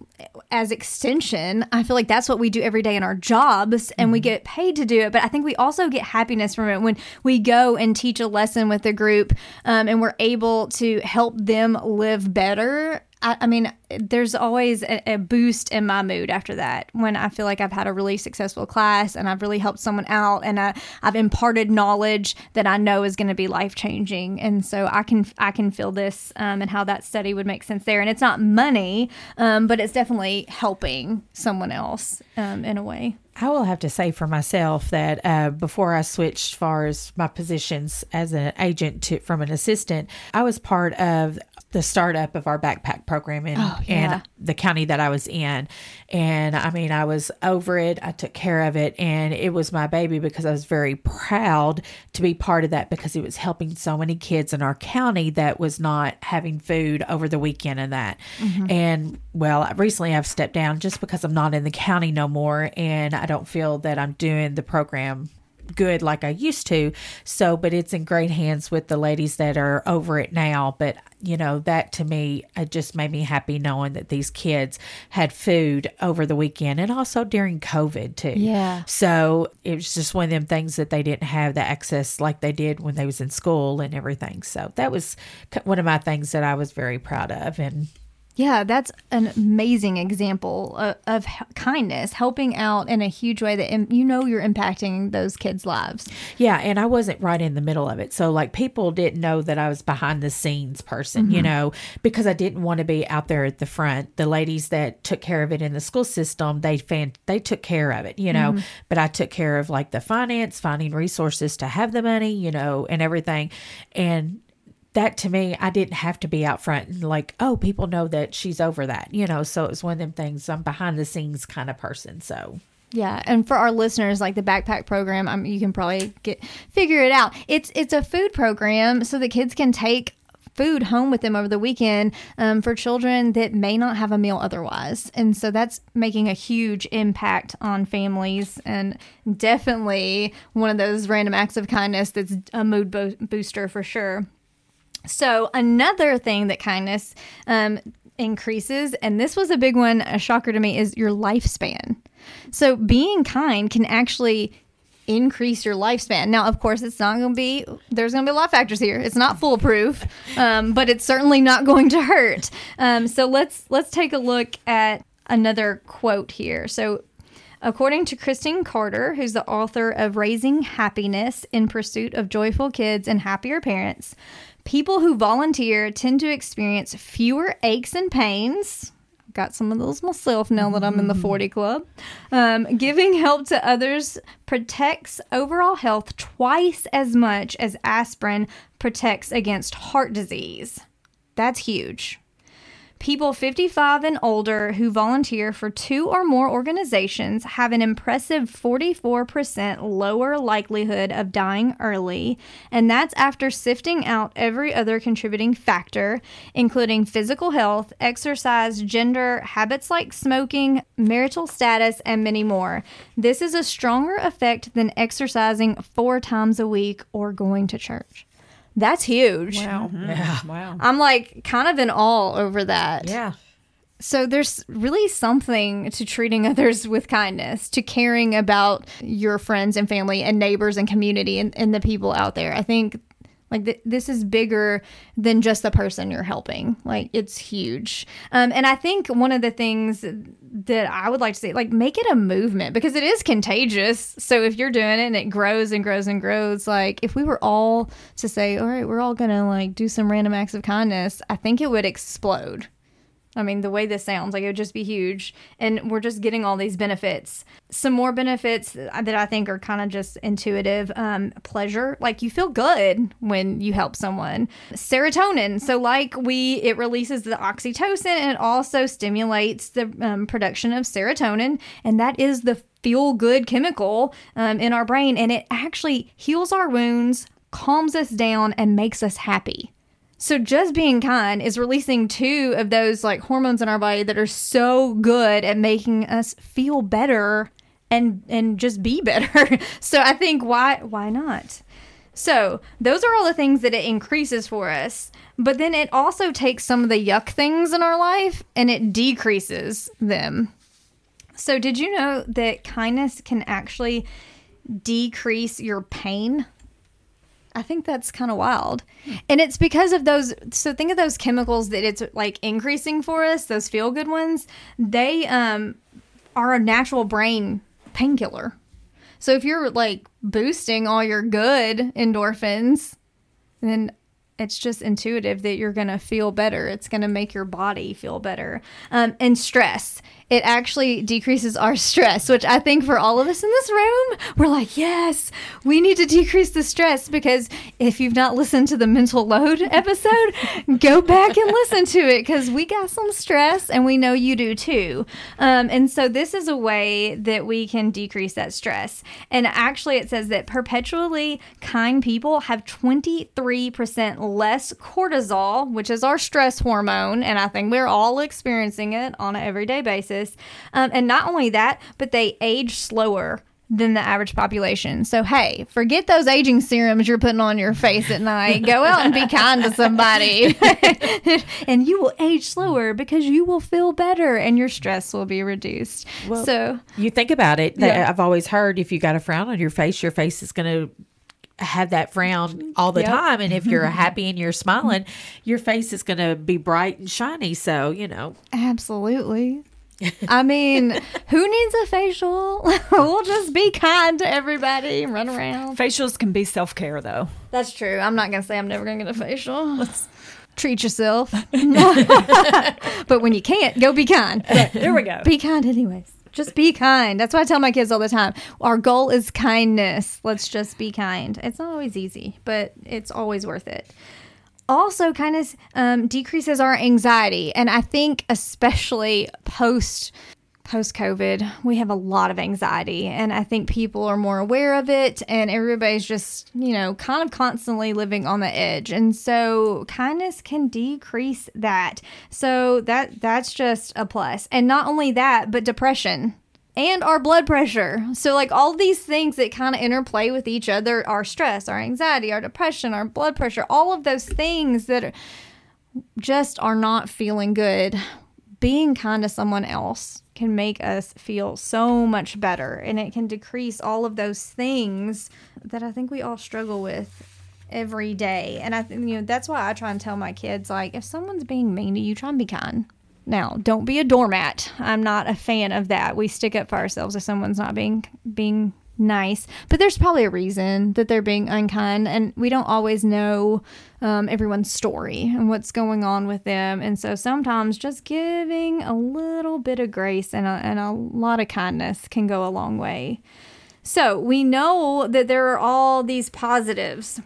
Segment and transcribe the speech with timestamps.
[0.51, 4.07] as extension, I feel like that's what we do every day in our jobs and
[4.07, 4.13] mm-hmm.
[4.13, 5.13] we get paid to do it.
[5.13, 8.27] But I think we also get happiness from it when we go and teach a
[8.27, 9.33] lesson with a group
[9.65, 15.03] um, and we're able to help them live better I, I mean, there's always a,
[15.15, 18.19] a, boost in my mood after that when I feel like I've had a really
[18.19, 22.77] successful class and I've really helped someone out and I, I've imparted knowledge that I
[22.77, 24.41] know is going to be life changing.
[24.41, 27.63] And so I can I can feel this um, and how that study would make
[27.63, 28.01] sense there.
[28.01, 33.17] And it's not money, um, but it's definitely helping someone else um, in a way.
[33.37, 37.27] I will have to say for myself that uh, before I switched, far as my
[37.27, 41.39] positions as an agent to from an assistant, I was part of
[41.75, 44.15] the startup of our backpack program in, oh, yeah.
[44.15, 45.67] in the county that I was in.
[46.09, 47.99] And I mean, I was over it.
[48.01, 48.95] I took care of it.
[48.97, 52.91] And it was my baby because I was very proud to be part of that
[52.91, 57.05] because it was helping so many kids in our county that was not having food
[57.09, 58.21] over the weekend and that.
[58.39, 58.71] Mm-hmm.
[58.71, 62.71] And well, recently I've stepped down just because I'm not in the county no more.
[62.77, 65.31] And I don't feel that I'm doing the program
[65.75, 66.93] good like I used to.
[67.25, 70.77] So, but it's in great hands with the ladies that are over it now.
[70.79, 74.79] But, you know, that to me, it just made me happy knowing that these kids
[75.09, 78.35] had food over the weekend and also during COVID too.
[78.37, 78.83] Yeah.
[78.87, 82.41] So it was just one of them things that they didn't have the access like
[82.43, 84.43] they did when they was in school and everything.
[84.43, 85.17] So that was
[85.65, 87.59] one of my things that I was very proud of.
[87.59, 87.89] And
[88.37, 93.93] yeah, that's an amazing example of, of, kindness, helping out in a huge way that
[93.93, 96.09] you know you're impacting those kids' lives.
[96.37, 98.13] Yeah, and I wasn't right in the middle of it.
[98.13, 101.35] So, like, people didn't know that I was behind the scenes person, mm-hmm.
[101.35, 104.17] you know, because I didn't want to be out there at the front.
[104.17, 107.63] The ladies that took care of it in the school system, they fan, they took
[107.63, 108.65] care of it, you know, mm-hmm.
[108.89, 112.51] but I took care of like the finance, finding resources to have the money, you
[112.51, 113.51] know, and everything.
[113.93, 114.41] And
[114.95, 118.09] that to me, I didn't have to be out front and like, oh, people know
[118.09, 119.43] that she's over that, you know.
[119.43, 120.49] So it was one of them things.
[120.49, 122.21] I'm behind the scenes kind of person.
[122.21, 122.61] So
[122.93, 127.11] yeah, and for our listeners, like the backpack program, you can probably get figure it
[127.11, 127.35] out.
[127.49, 130.15] It's it's a food program so the kids can take
[130.55, 134.19] food home with them over the weekend um, for children that may not have a
[134.19, 135.11] meal otherwise.
[135.15, 138.97] And so that's making a huge impact on families and
[139.37, 144.27] definitely one of those random acts of kindness that's a mood bo- booster for sure.
[145.07, 147.15] So, another thing that kindness
[147.47, 147.79] um,
[148.19, 151.97] increases, and this was a big one, a shocker to me, is your lifespan.
[152.51, 154.53] So, being kind can actually
[155.07, 156.29] increase your lifespan.
[156.29, 158.51] Now, of course, it's not going to be, there's going to be a lot of
[158.51, 158.99] factors here.
[158.99, 160.05] It's not foolproof,
[160.39, 162.51] um, but it's certainly not going to hurt.
[162.79, 166.69] Um, so let's, let's take a look at another quote here.
[166.69, 167.05] So
[167.65, 173.09] According to Christine Carter, who's the author of Raising Happiness in Pursuit of Joyful Kids
[173.09, 174.15] and Happier Parents,
[174.65, 178.93] People who volunteer tend to experience fewer aches and pains.
[179.27, 181.87] I've got some of those myself now that I'm in the 40 club.
[182.33, 188.49] Um, giving help to others protects overall health twice as much as aspirin
[188.79, 190.81] protects against heart disease.
[191.35, 192.19] That's huge.
[192.99, 199.83] People 55 and older who volunteer for two or more organizations have an impressive 44%
[199.83, 202.39] lower likelihood of dying early,
[202.71, 206.23] and that's after sifting out every other contributing factor,
[206.55, 212.83] including physical health, exercise, gender, habits like smoking, marital status, and many more.
[213.19, 218.27] This is a stronger effect than exercising four times a week or going to church.
[218.77, 219.59] That's huge.
[219.59, 219.91] Wow.
[219.93, 220.11] Mm-hmm.
[220.11, 220.39] Yeah.
[220.47, 220.77] Wow.
[220.81, 223.09] I'm like kind of in awe over that.
[223.09, 223.33] Yeah.
[224.01, 229.89] So there's really something to treating others with kindness, to caring about your friends and
[229.89, 232.53] family and neighbors and community and, and the people out there.
[232.53, 233.01] I think
[233.55, 234.83] like th- this is bigger
[235.17, 236.77] than just the person you're helping.
[236.85, 238.07] Like it's huge.
[238.33, 241.71] Um, and I think one of the things that I would like to say, like
[241.71, 244.17] make it a movement because it is contagious.
[244.19, 247.23] So if you're doing it and it grows and grows and grows, like if we
[247.23, 250.63] were all to say, all right, we're all gonna like do some random acts of
[250.63, 252.67] kindness, I think it would explode.
[253.37, 255.35] I mean, the way this sounds, like it would just be huge.
[255.59, 257.45] And we're just getting all these benefits.
[257.71, 261.97] Some more benefits that I think are kind of just intuitive um, pleasure.
[262.01, 264.49] Like you feel good when you help someone.
[264.73, 265.61] Serotonin.
[265.61, 270.85] So, like we, it releases the oxytocin and it also stimulates the um, production of
[270.85, 271.61] serotonin.
[271.83, 275.17] And that is the feel good chemical um, in our brain.
[275.17, 279.74] And it actually heals our wounds, calms us down, and makes us happy.
[280.19, 284.19] So just being kind is releasing two of those like hormones in our body that
[284.19, 287.51] are so good at making us feel better
[287.91, 289.59] and and just be better.
[289.81, 291.63] so I think why why not?
[292.15, 295.11] So those are all the things that it increases for us.
[295.37, 298.93] But then it also takes some of the yuck things in our life and it
[298.93, 300.53] decreases them.
[301.37, 304.07] So did you know that kindness can actually
[304.83, 306.47] decrease your pain?
[307.55, 308.83] I think that's kind of wild.
[309.29, 313.25] And it's because of those so think of those chemicals that it's like increasing for
[313.25, 314.47] us, those feel good ones.
[314.79, 315.77] They um
[316.37, 317.61] are a natural brain
[317.93, 318.57] painkiller.
[319.19, 322.97] So if you're like boosting all your good endorphins,
[323.61, 323.93] then
[324.39, 326.67] it's just intuitive that you're going to feel better.
[326.67, 328.61] It's going to make your body feel better.
[328.91, 330.03] Um, and stress.
[330.31, 334.19] It actually decreases our stress, which I think for all of us in this room,
[334.37, 335.31] we're like, yes,
[335.65, 339.61] we need to decrease the stress because if you've not listened to the mental load
[339.71, 340.35] episode,
[340.81, 344.35] go back and listen to it because we got some stress and we know you
[344.35, 345.07] do too.
[345.39, 349.05] Um, and so this is a way that we can decrease that stress.
[349.31, 356.19] And actually, it says that perpetually kind people have 23% less cortisol, which is our
[356.19, 357.23] stress hormone.
[357.23, 360.37] And I think we're all experiencing it on an everyday basis.
[360.73, 365.05] Um, and not only that, but they age slower than the average population.
[365.05, 368.65] So, hey, forget those aging serums you're putting on your face at night.
[368.65, 370.57] Go out and be kind to somebody.
[371.67, 375.43] and you will age slower because you will feel better and your stress will be
[375.43, 376.07] reduced.
[376.45, 377.75] so, You think about it.
[377.79, 378.07] Yeah.
[378.09, 380.89] I've always heard if you got a frown on your face, your face is going
[380.89, 380.95] to
[381.59, 382.71] have that frown mm-hmm.
[382.77, 383.11] all the Yep.
[383.11, 383.41] time.
[383.41, 385.05] And if you're happy and you're smiling,
[385.45, 387.55] your face is going to be bright and shiny.
[387.55, 389.63] So, you know, Absolutely.
[390.29, 390.91] I mean,
[391.29, 392.63] who needs a facial?
[392.91, 395.79] we'll just be kind to everybody and run around.
[395.79, 397.29] Facials can be self care though.
[397.53, 397.99] That's true.
[398.01, 399.87] I'm not going to say I'm never going to get a facial.
[400.57, 401.31] Treat yourself.
[401.33, 404.45] but when you can't, go be kind.
[404.73, 405.21] There we go.
[405.25, 406.11] Be kind, anyways.
[406.35, 407.19] Just be kind.
[407.19, 408.35] That's what I tell my kids all the time.
[408.61, 410.21] Our goal is kindness.
[410.25, 411.39] Let's just be kind.
[411.43, 413.89] It's not always easy, but it's always worth it.
[414.69, 420.11] Also, kindness um, decreases our anxiety, and I think especially post
[420.65, 424.75] post COVID, we have a lot of anxiety, and I think people are more aware
[424.75, 429.15] of it, and everybody's just you know kind of constantly living on the edge, and
[429.15, 432.01] so kindness can decrease that.
[432.31, 434.49] So that that's just a plus.
[434.51, 436.35] and not only that, but depression
[436.77, 438.05] and our blood pressure.
[438.15, 441.79] So, like all these things that kind of interplay with each other our stress, our
[441.79, 445.13] anxiety, our depression, our blood pressure, all of those things that are,
[446.19, 447.97] just are not feeling good.
[448.61, 453.27] Being kind to someone else can make us feel so much better and it can
[453.27, 455.31] decrease all of those things
[455.65, 457.23] that I think we all struggle with
[457.71, 458.61] every day.
[458.63, 461.05] And I think, you know, that's why I try and tell my kids like, if
[461.05, 462.87] someone's being mean to you, try and be kind.
[463.27, 464.71] Now, don't be a doormat.
[464.79, 466.15] I'm not a fan of that.
[466.17, 470.31] We stick up for ourselves if someone's not being being nice, but there's probably a
[470.31, 473.63] reason that they're being unkind, and we don't always know
[474.01, 476.81] um, everyone's story and what's going on with them.
[476.81, 481.41] And so sometimes just giving a little bit of grace and a, and a lot
[481.41, 483.21] of kindness can go a long way.
[483.83, 487.21] So we know that there are all these positives.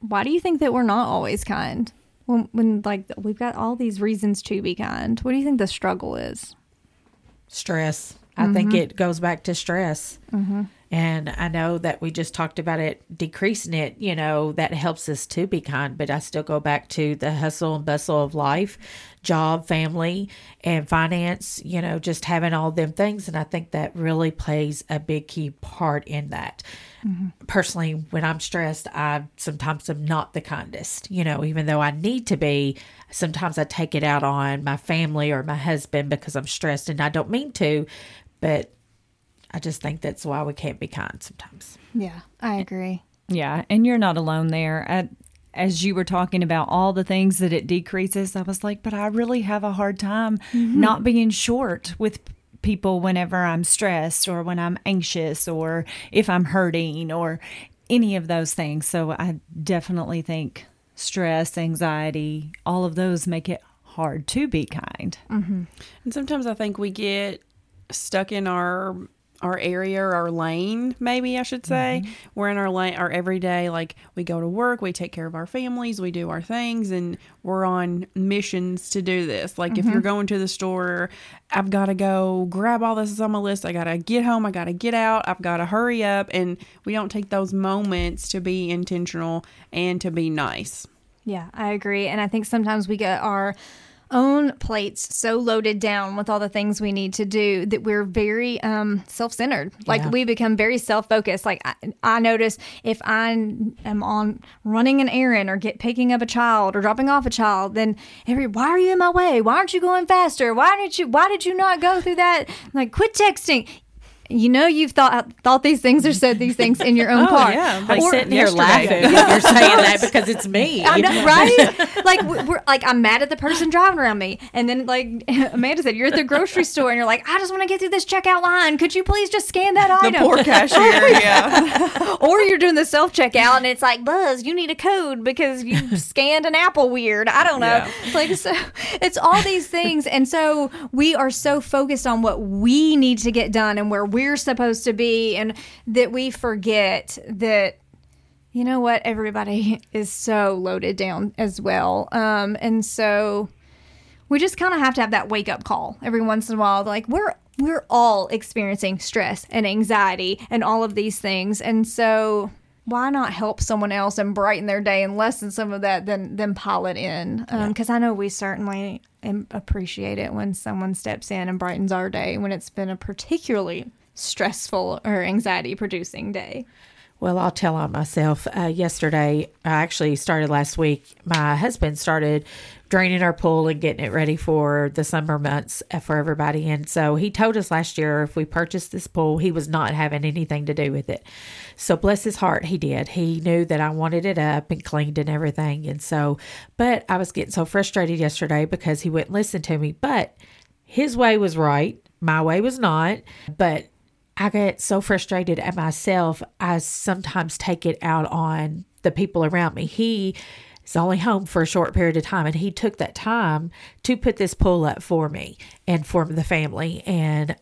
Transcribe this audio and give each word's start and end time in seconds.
Why 0.00 0.22
do 0.22 0.30
you 0.30 0.40
think 0.40 0.60
that 0.60 0.72
we're 0.72 0.82
not 0.84 1.08
always 1.08 1.42
kind? 1.42 1.92
When, 2.26 2.48
when 2.52 2.82
like 2.84 3.06
we've 3.16 3.38
got 3.38 3.56
all 3.56 3.74
these 3.74 4.00
reasons 4.00 4.42
to 4.42 4.62
be 4.62 4.74
kind, 4.74 5.18
what 5.20 5.32
do 5.32 5.38
you 5.38 5.44
think 5.44 5.58
the 5.58 5.66
struggle 5.66 6.14
is? 6.14 6.54
stress. 7.48 8.14
I 8.36 8.52
think 8.52 8.72
it 8.72 8.94
goes 8.94 9.18
back 9.18 9.42
to 9.44 9.54
stress. 9.54 10.18
And 10.90 11.28
I 11.28 11.48
know 11.48 11.76
that 11.78 12.00
we 12.00 12.10
just 12.10 12.32
talked 12.32 12.58
about 12.58 12.80
it 12.80 13.02
decreasing 13.14 13.74
it, 13.74 13.96
you 13.98 14.16
know, 14.16 14.52
that 14.52 14.72
helps 14.72 15.08
us 15.08 15.26
to 15.26 15.46
be 15.46 15.60
kind, 15.60 15.98
but 15.98 16.08
I 16.08 16.18
still 16.18 16.42
go 16.42 16.60
back 16.60 16.88
to 16.90 17.14
the 17.14 17.32
hustle 17.32 17.74
and 17.74 17.84
bustle 17.84 18.22
of 18.22 18.34
life, 18.34 18.78
job, 19.22 19.66
family, 19.66 20.30
and 20.64 20.88
finance, 20.88 21.60
you 21.62 21.82
know, 21.82 21.98
just 21.98 22.24
having 22.24 22.54
all 22.54 22.70
them 22.70 22.92
things. 22.92 23.28
And 23.28 23.36
I 23.36 23.44
think 23.44 23.72
that 23.72 23.94
really 23.94 24.30
plays 24.30 24.82
a 24.88 24.98
big 24.98 25.28
key 25.28 25.50
part 25.50 26.08
in 26.08 26.30
that. 26.30 26.62
Mm-hmm. 27.06 27.44
Personally, 27.46 27.92
when 28.10 28.24
I'm 28.24 28.40
stressed, 28.40 28.88
I 28.88 29.24
sometimes 29.36 29.90
am 29.90 30.06
not 30.06 30.32
the 30.32 30.40
kindest, 30.40 31.10
you 31.10 31.22
know, 31.22 31.44
even 31.44 31.66
though 31.66 31.82
I 31.82 31.90
need 31.90 32.26
to 32.28 32.38
be. 32.38 32.78
Sometimes 33.10 33.58
I 33.58 33.64
take 33.64 33.94
it 33.94 34.04
out 34.04 34.22
on 34.22 34.64
my 34.64 34.78
family 34.78 35.32
or 35.32 35.42
my 35.42 35.54
husband 35.54 36.08
because 36.08 36.34
I'm 36.34 36.46
stressed 36.46 36.88
and 36.88 37.00
I 37.00 37.10
don't 37.10 37.30
mean 37.30 37.52
to, 37.52 37.84
but 38.40 38.72
I 39.50 39.58
just 39.58 39.80
think 39.80 40.00
that's 40.00 40.26
why 40.26 40.42
we 40.42 40.52
can't 40.52 40.78
be 40.78 40.88
kind 40.88 41.22
sometimes. 41.22 41.78
Yeah, 41.94 42.20
I 42.40 42.56
agree. 42.56 43.02
Yeah, 43.28 43.64
and 43.70 43.86
you're 43.86 43.98
not 43.98 44.16
alone 44.16 44.48
there. 44.48 44.84
At, 44.88 45.08
as 45.54 45.84
you 45.84 45.94
were 45.94 46.04
talking 46.04 46.42
about 46.42 46.68
all 46.70 46.92
the 46.92 47.04
things 47.04 47.38
that 47.38 47.52
it 47.52 47.66
decreases, 47.66 48.36
I 48.36 48.42
was 48.42 48.62
like, 48.62 48.82
but 48.82 48.94
I 48.94 49.06
really 49.06 49.42
have 49.42 49.64
a 49.64 49.72
hard 49.72 49.98
time 49.98 50.38
mm-hmm. 50.52 50.80
not 50.80 51.02
being 51.02 51.30
short 51.30 51.94
with 51.98 52.20
people 52.62 53.00
whenever 53.00 53.36
I'm 53.36 53.64
stressed 53.64 54.28
or 54.28 54.42
when 54.42 54.58
I'm 54.58 54.78
anxious 54.84 55.48
or 55.48 55.84
if 56.12 56.28
I'm 56.28 56.44
hurting 56.44 57.12
or 57.12 57.40
any 57.88 58.16
of 58.16 58.28
those 58.28 58.54
things. 58.54 58.86
So 58.86 59.12
I 59.12 59.40
definitely 59.62 60.22
think 60.22 60.66
stress, 60.94 61.56
anxiety, 61.56 62.52
all 62.66 62.84
of 62.84 62.94
those 62.94 63.26
make 63.26 63.48
it 63.48 63.62
hard 63.84 64.26
to 64.28 64.48
be 64.48 64.64
kind. 64.64 65.16
Mm-hmm. 65.30 65.64
And 66.04 66.14
sometimes 66.14 66.46
I 66.46 66.54
think 66.54 66.78
we 66.78 66.90
get 66.90 67.42
stuck 67.90 68.32
in 68.32 68.46
our 68.46 68.96
our 69.40 69.58
area 69.58 70.02
or 70.02 70.14
our 70.14 70.30
lane, 70.30 70.96
maybe 70.98 71.38
I 71.38 71.42
should 71.42 71.64
say. 71.64 72.02
Mm-hmm. 72.02 72.12
We're 72.34 72.48
in 72.48 72.56
our 72.56 72.70
lane, 72.70 72.94
our 72.94 73.10
everyday, 73.10 73.70
like 73.70 73.94
we 74.14 74.24
go 74.24 74.40
to 74.40 74.48
work, 74.48 74.82
we 74.82 74.92
take 74.92 75.12
care 75.12 75.26
of 75.26 75.34
our 75.34 75.46
families, 75.46 76.00
we 76.00 76.10
do 76.10 76.30
our 76.30 76.42
things, 76.42 76.90
and 76.90 77.16
we're 77.42 77.64
on 77.64 78.06
missions 78.14 78.90
to 78.90 79.02
do 79.02 79.26
this. 79.26 79.56
Like 79.58 79.78
if 79.78 79.84
you're 79.84 79.94
mm-hmm. 79.94 80.02
going 80.02 80.26
to 80.28 80.38
the 80.38 80.48
store, 80.48 81.10
I've 81.52 81.70
got 81.70 81.86
to 81.86 81.94
go 81.94 82.46
grab 82.50 82.82
all 82.82 82.94
this 82.96 83.10
is 83.10 83.20
on 83.20 83.30
my 83.30 83.38
list. 83.38 83.64
I 83.64 83.72
got 83.72 83.84
to 83.84 83.98
get 83.98 84.24
home, 84.24 84.44
I 84.44 84.50
got 84.50 84.64
to 84.64 84.72
get 84.72 84.94
out, 84.94 85.28
I've 85.28 85.40
got 85.40 85.58
to 85.58 85.66
hurry 85.66 86.02
up. 86.02 86.28
And 86.32 86.56
we 86.84 86.92
don't 86.92 87.10
take 87.10 87.28
those 87.28 87.52
moments 87.52 88.28
to 88.28 88.40
be 88.40 88.70
intentional 88.70 89.44
and 89.72 90.00
to 90.00 90.10
be 90.10 90.30
nice. 90.30 90.86
Yeah, 91.24 91.50
I 91.52 91.72
agree. 91.72 92.08
And 92.08 92.20
I 92.20 92.26
think 92.26 92.46
sometimes 92.46 92.88
we 92.88 92.96
get 92.96 93.22
our 93.22 93.54
own 94.10 94.52
plates 94.58 95.14
so 95.14 95.36
loaded 95.36 95.78
down 95.80 96.16
with 96.16 96.28
all 96.30 96.38
the 96.38 96.48
things 96.48 96.80
we 96.80 96.92
need 96.92 97.12
to 97.14 97.24
do 97.24 97.66
that 97.66 97.82
we're 97.82 98.04
very 98.04 98.60
um, 98.62 99.02
self-centered. 99.06 99.72
Like 99.86 100.02
Yeah. 100.02 100.10
we 100.10 100.24
become 100.24 100.56
very 100.56 100.78
self-focused. 100.78 101.44
Like 101.44 101.60
I, 101.64 101.74
I 102.02 102.20
notice 102.20 102.58
if 102.84 103.00
i 103.04 103.30
am 103.30 104.02
on 104.02 104.40
running 104.64 105.00
an 105.00 105.08
errand 105.08 105.50
or 105.50 105.56
get 105.56 105.78
picking 105.78 106.12
up 106.12 106.22
a 106.22 106.26
child 106.26 106.76
or 106.76 106.80
dropping 106.80 107.08
off 107.08 107.26
a 107.26 107.30
child 107.30 107.74
then 107.74 107.96
every 108.26 108.46
why 108.46 108.68
are 108.68 108.78
you 108.78 108.92
in 108.92 108.98
my 108.98 109.10
way? 109.10 109.40
Why 109.40 109.56
aren't 109.56 109.74
you 109.74 109.80
going 109.80 110.06
faster? 110.06 110.54
Why 110.54 110.76
did 110.76 110.98
you 110.98 111.06
why 111.06 111.28
did 111.28 111.44
you 111.44 111.54
not 111.54 111.80
go 111.80 112.00
through 112.00 112.16
that? 112.16 112.44
Like 112.72 112.92
quit 112.92 113.14
texting 113.14 113.68
you 114.30 114.48
know 114.48 114.66
you've 114.66 114.92
thought 114.92 115.32
thought 115.42 115.62
these 115.62 115.80
things 115.80 116.04
or 116.04 116.12
said 116.12 116.38
these 116.38 116.54
things 116.56 116.80
in 116.80 116.96
your 116.96 117.10
own 117.14 117.24
oh, 117.24 117.28
car 117.28 117.52
yeah, 117.52 117.84
I'm 117.88 118.00
Or- 118.00 118.10
sitting 118.10 118.30
here 118.32 118.48
laughing. 118.48 118.90
when 118.90 119.12
You're 119.12 119.40
saying 119.40 119.76
that 119.78 119.98
because 120.02 120.28
it's 120.28 120.46
me. 120.46 120.84
I 120.84 121.00
know, 121.00 121.24
right? 121.24 122.02
like 122.04 122.20
we- 122.22 122.42
we're 122.44 122.62
like 122.66 122.82
I'm 122.86 123.00
mad 123.02 123.22
at 123.22 123.30
the 123.30 123.36
person 123.36 123.70
driving 123.70 123.98
around 123.98 124.18
me, 124.18 124.38
and 124.52 124.68
then 124.68 124.86
like 124.86 125.24
Amanda 125.28 125.82
said, 125.82 125.96
you're 125.96 126.08
at 126.08 126.14
the 126.14 126.24
grocery 126.24 126.64
store 126.64 126.90
and 126.90 126.96
you're 126.96 127.06
like, 127.06 127.26
I 127.28 127.38
just 127.38 127.50
want 127.50 127.62
to 127.62 127.68
get 127.68 127.80
through 127.80 127.88
this 127.90 128.04
checkout 128.04 128.42
line. 128.42 128.76
Could 128.78 128.94
you 128.94 129.02
please 129.02 129.30
just 129.30 129.48
scan 129.48 129.74
that 129.74 129.90
item? 129.90 130.12
The 130.12 130.18
item? 130.18 130.28
poor 130.28 130.44
cashier, 130.44 131.08
yeah. 131.08 132.16
or 132.20 132.40
you're 132.42 132.58
doing 132.58 132.74
the 132.74 132.84
self 132.84 133.12
checkout 133.12 133.56
and 133.56 133.66
it's 133.66 133.82
like, 133.82 134.04
Buzz, 134.04 134.42
you 134.44 134.54
need 134.54 134.70
a 134.70 134.74
code 134.74 135.24
because 135.24 135.64
you 135.64 135.96
scanned 135.96 136.44
an 136.46 136.54
apple 136.54 136.90
weird. 136.90 137.28
I 137.28 137.44
don't 137.44 137.60
know. 137.60 137.66
Yeah. 137.66 137.90
Like 138.14 138.34
so, 138.36 138.52
it's 139.00 139.16
all 139.16 139.40
these 139.42 139.66
things, 139.66 140.06
and 140.06 140.28
so 140.28 140.70
we 140.92 141.14
are 141.14 141.30
so 141.30 141.60
focused 141.60 142.06
on 142.06 142.20
what 142.22 142.40
we 142.40 142.94
need 142.96 143.18
to 143.18 143.32
get 143.32 143.52
done 143.52 143.78
and 143.78 143.90
where 143.90 144.04
we're 144.18 144.36
supposed 144.36 144.82
to 144.82 144.92
be, 144.92 145.36
and 145.36 145.54
that 145.86 146.10
we 146.10 146.32
forget 146.32 147.16
that 147.28 147.78
you 148.50 148.64
know 148.64 148.80
what 148.80 149.00
everybody 149.04 149.80
is 149.92 150.10
so 150.10 150.58
loaded 150.60 150.96
down 150.96 151.32
as 151.38 151.60
well. 151.60 152.08
Um 152.10 152.56
and 152.60 152.84
so 152.84 153.48
we 154.28 154.40
just 154.40 154.56
kind 154.56 154.74
of 154.74 154.80
have 154.80 154.94
to 154.94 155.00
have 155.02 155.12
that 155.12 155.28
wake 155.28 155.48
up 155.48 155.62
call 155.62 155.96
every 156.02 156.20
once 156.20 156.50
in 156.50 156.56
a 156.56 156.60
while 156.60 156.82
like 156.82 157.08
we're 157.08 157.32
we're 157.58 157.86
all 157.88 158.26
experiencing 158.28 158.98
stress 158.98 159.46
and 159.50 159.66
anxiety 159.66 160.40
and 160.50 160.64
all 160.64 160.82
of 160.82 160.96
these 160.96 161.20
things. 161.20 161.60
And 161.60 161.86
so 161.86 162.50
why 162.84 163.10
not 163.10 163.32
help 163.32 163.60
someone 163.60 163.92
else 163.92 164.18
and 164.18 164.34
brighten 164.34 164.66
their 164.66 164.80
day 164.80 165.04
and 165.04 165.16
lessen 165.16 165.52
some 165.52 165.72
of 165.72 165.82
that 165.82 166.06
than 166.06 166.34
than 166.34 166.54
pile 166.54 166.86
it 166.86 166.96
in? 166.96 167.46
Because 167.68 167.88
i 167.88 167.98
know 167.98 168.12
we 168.12 168.28
certainly 168.28 169.00
appreciate 169.52 170.18
it 170.18 170.32
when 170.32 170.54
someone 170.54 170.94
steps 170.94 171.30
in 171.30 171.48
and 171.48 171.58
brightens 171.58 171.92
our 171.92 172.10
day 172.10 172.36
when 172.38 172.50
it's 172.50 172.70
been 172.70 172.88
a 172.88 172.96
particularly 172.96 173.90
stressful 174.18 175.00
or 175.04 175.22
anxiety 175.22 175.74
producing 175.74 176.32
day 176.32 176.64
Well, 177.20 177.38
I'll 177.38 177.50
tell 177.50 177.74
on 177.74 177.90
myself. 177.90 178.46
Uh, 178.56 178.66
yesterday, 178.66 179.50
I 179.64 179.70
actually 179.70 180.14
started 180.14 180.50
last 180.50 180.78
week. 180.78 181.16
My 181.24 181.56
husband 181.56 181.98
started 181.98 182.44
draining 182.88 183.22
our 183.22 183.32
pool 183.32 183.66
and 183.66 183.80
getting 183.80 184.04
it 184.04 184.12
ready 184.12 184.36
for 184.36 184.90
the 184.94 185.02
summer 185.02 185.36
months 185.38 185.82
uh, 185.90 185.98
for 185.98 186.16
everybody. 186.16 186.70
And 186.70 186.88
so 186.88 187.16
he 187.16 187.30
told 187.30 187.56
us 187.56 187.72
last 187.72 187.98
year 187.98 188.22
if 188.22 188.36
we 188.36 188.44
purchased 188.44 188.92
this 188.92 189.08
pool, 189.08 189.38
he 189.38 189.50
was 189.50 189.68
not 189.68 189.94
having 189.94 190.24
anything 190.24 190.66
to 190.66 190.74
do 190.74 190.92
with 190.92 191.10
it. 191.10 191.24
So 191.74 191.96
bless 191.96 192.22
his 192.22 192.36
heart, 192.36 192.64
he 192.66 192.78
did. 192.78 193.08
He 193.08 193.40
knew 193.40 193.64
that 193.64 193.80
I 193.80 193.90
wanted 193.90 194.24
it 194.24 194.38
up 194.38 194.70
and 194.70 194.82
cleaned 194.82 195.18
and 195.18 195.28
everything. 195.28 195.86
And 195.86 196.00
so, 196.00 196.38
but 196.76 197.04
I 197.08 197.18
was 197.18 197.32
getting 197.32 197.50
so 197.50 197.64
frustrated 197.64 198.18
yesterday 198.18 198.64
because 198.64 199.00
he 199.00 199.10
wouldn't 199.10 199.32
listen 199.32 199.60
to 199.62 199.76
me. 199.76 199.92
But 199.92 200.36
his 200.84 201.16
way 201.16 201.36
was 201.36 201.56
right, 201.56 202.00
my 202.20 202.40
way 202.42 202.60
was 202.60 202.78
not. 202.78 203.18
But 203.58 203.88
I 204.38 204.50
get 204.50 204.80
so 204.80 205.00
frustrated 205.00 205.58
at 205.58 205.74
myself. 205.74 206.42
I 206.60 206.78
sometimes 206.78 207.58
take 207.58 207.84
it 207.84 207.98
out 208.00 208.26
on 208.26 208.84
the 209.02 209.10
people 209.10 209.44
around 209.44 209.74
me. 209.74 209.84
He 209.84 210.36
is 210.84 210.94
only 210.94 211.18
home 211.18 211.44
for 211.44 211.62
a 211.62 211.66
short 211.66 211.92
period 211.92 212.16
of 212.16 212.22
time, 212.22 212.46
and 212.46 212.54
he 212.54 212.70
took 212.70 212.98
that 212.98 213.16
time 213.16 213.72
to 214.04 214.16
put 214.16 214.36
this 214.36 214.54
pull 214.54 214.84
up 214.84 215.02
for 215.02 215.28
me 215.28 215.58
and 215.88 216.06
for 216.06 216.24
the 216.24 216.44
family. 216.44 217.02
And 217.04 217.56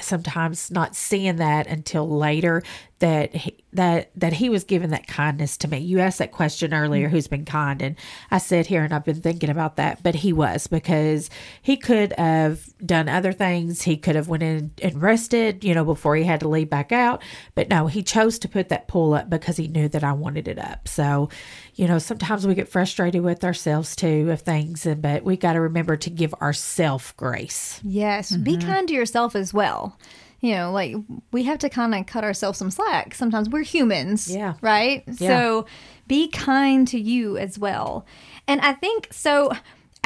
sometimes 0.00 0.70
not 0.70 0.96
seeing 0.96 1.36
that 1.36 1.68
until 1.68 2.08
later 2.08 2.62
that 2.98 3.34
he, 3.34 3.56
that 3.74 4.10
that 4.16 4.32
he 4.32 4.48
was 4.48 4.64
giving 4.64 4.90
that 4.90 5.06
kindness 5.06 5.58
to 5.58 5.68
me. 5.68 5.78
You 5.78 6.00
asked 6.00 6.18
that 6.18 6.32
question 6.32 6.72
earlier, 6.72 7.08
who's 7.08 7.28
been 7.28 7.44
kind, 7.44 7.82
and 7.82 7.96
I 8.30 8.38
sit 8.38 8.66
here 8.66 8.82
and 8.82 8.94
I've 8.94 9.04
been 9.04 9.20
thinking 9.20 9.50
about 9.50 9.76
that. 9.76 10.02
But 10.02 10.14
he 10.14 10.32
was 10.32 10.66
because 10.66 11.28
he 11.60 11.76
could 11.76 12.14
have 12.16 12.64
done 12.84 13.08
other 13.08 13.32
things. 13.32 13.82
He 13.82 13.98
could 13.98 14.16
have 14.16 14.28
went 14.28 14.42
in 14.42 14.70
and 14.82 15.02
rested, 15.02 15.62
you 15.62 15.74
know, 15.74 15.84
before 15.84 16.16
he 16.16 16.24
had 16.24 16.40
to 16.40 16.48
leave 16.48 16.70
back 16.70 16.90
out. 16.90 17.22
But 17.54 17.68
no, 17.68 17.86
he 17.86 18.02
chose 18.02 18.38
to 18.40 18.48
put 18.48 18.70
that 18.70 18.88
pull 18.88 19.12
up 19.12 19.28
because 19.28 19.58
he 19.58 19.68
knew 19.68 19.88
that 19.88 20.04
I 20.04 20.12
wanted 20.12 20.48
it 20.48 20.58
up. 20.58 20.88
So, 20.88 21.28
you 21.74 21.86
know, 21.86 21.98
sometimes 21.98 22.46
we 22.46 22.54
get 22.54 22.68
frustrated 22.68 23.22
with 23.22 23.44
ourselves 23.44 23.94
too 23.94 24.30
of 24.30 24.40
things, 24.40 24.86
and 24.86 25.02
but 25.02 25.22
we 25.22 25.36
got 25.36 25.52
to 25.52 25.60
remember 25.60 25.96
to 25.98 26.10
give 26.10 26.32
ourselves 26.34 27.12
grace. 27.12 27.80
Yes, 27.84 28.34
be 28.34 28.56
mm-hmm. 28.56 28.68
kind 28.68 28.88
to 28.88 28.94
yourself 28.94 29.36
as 29.36 29.52
well. 29.52 29.98
You 30.40 30.54
know, 30.54 30.72
like 30.72 30.94
we 31.32 31.44
have 31.44 31.58
to 31.60 31.68
kind 31.68 31.94
of 31.94 32.06
cut 32.06 32.24
ourselves 32.24 32.58
some 32.58 32.70
slack. 32.70 33.14
Sometimes 33.14 33.48
we're 33.48 33.62
humans. 33.62 34.34
Yeah. 34.34 34.54
Right? 34.60 35.04
Yeah. 35.06 35.28
So 35.28 35.66
be 36.06 36.28
kind 36.28 36.86
to 36.88 37.00
you 37.00 37.36
as 37.36 37.58
well. 37.58 38.06
And 38.46 38.60
I 38.60 38.72
think 38.72 39.08
so. 39.12 39.52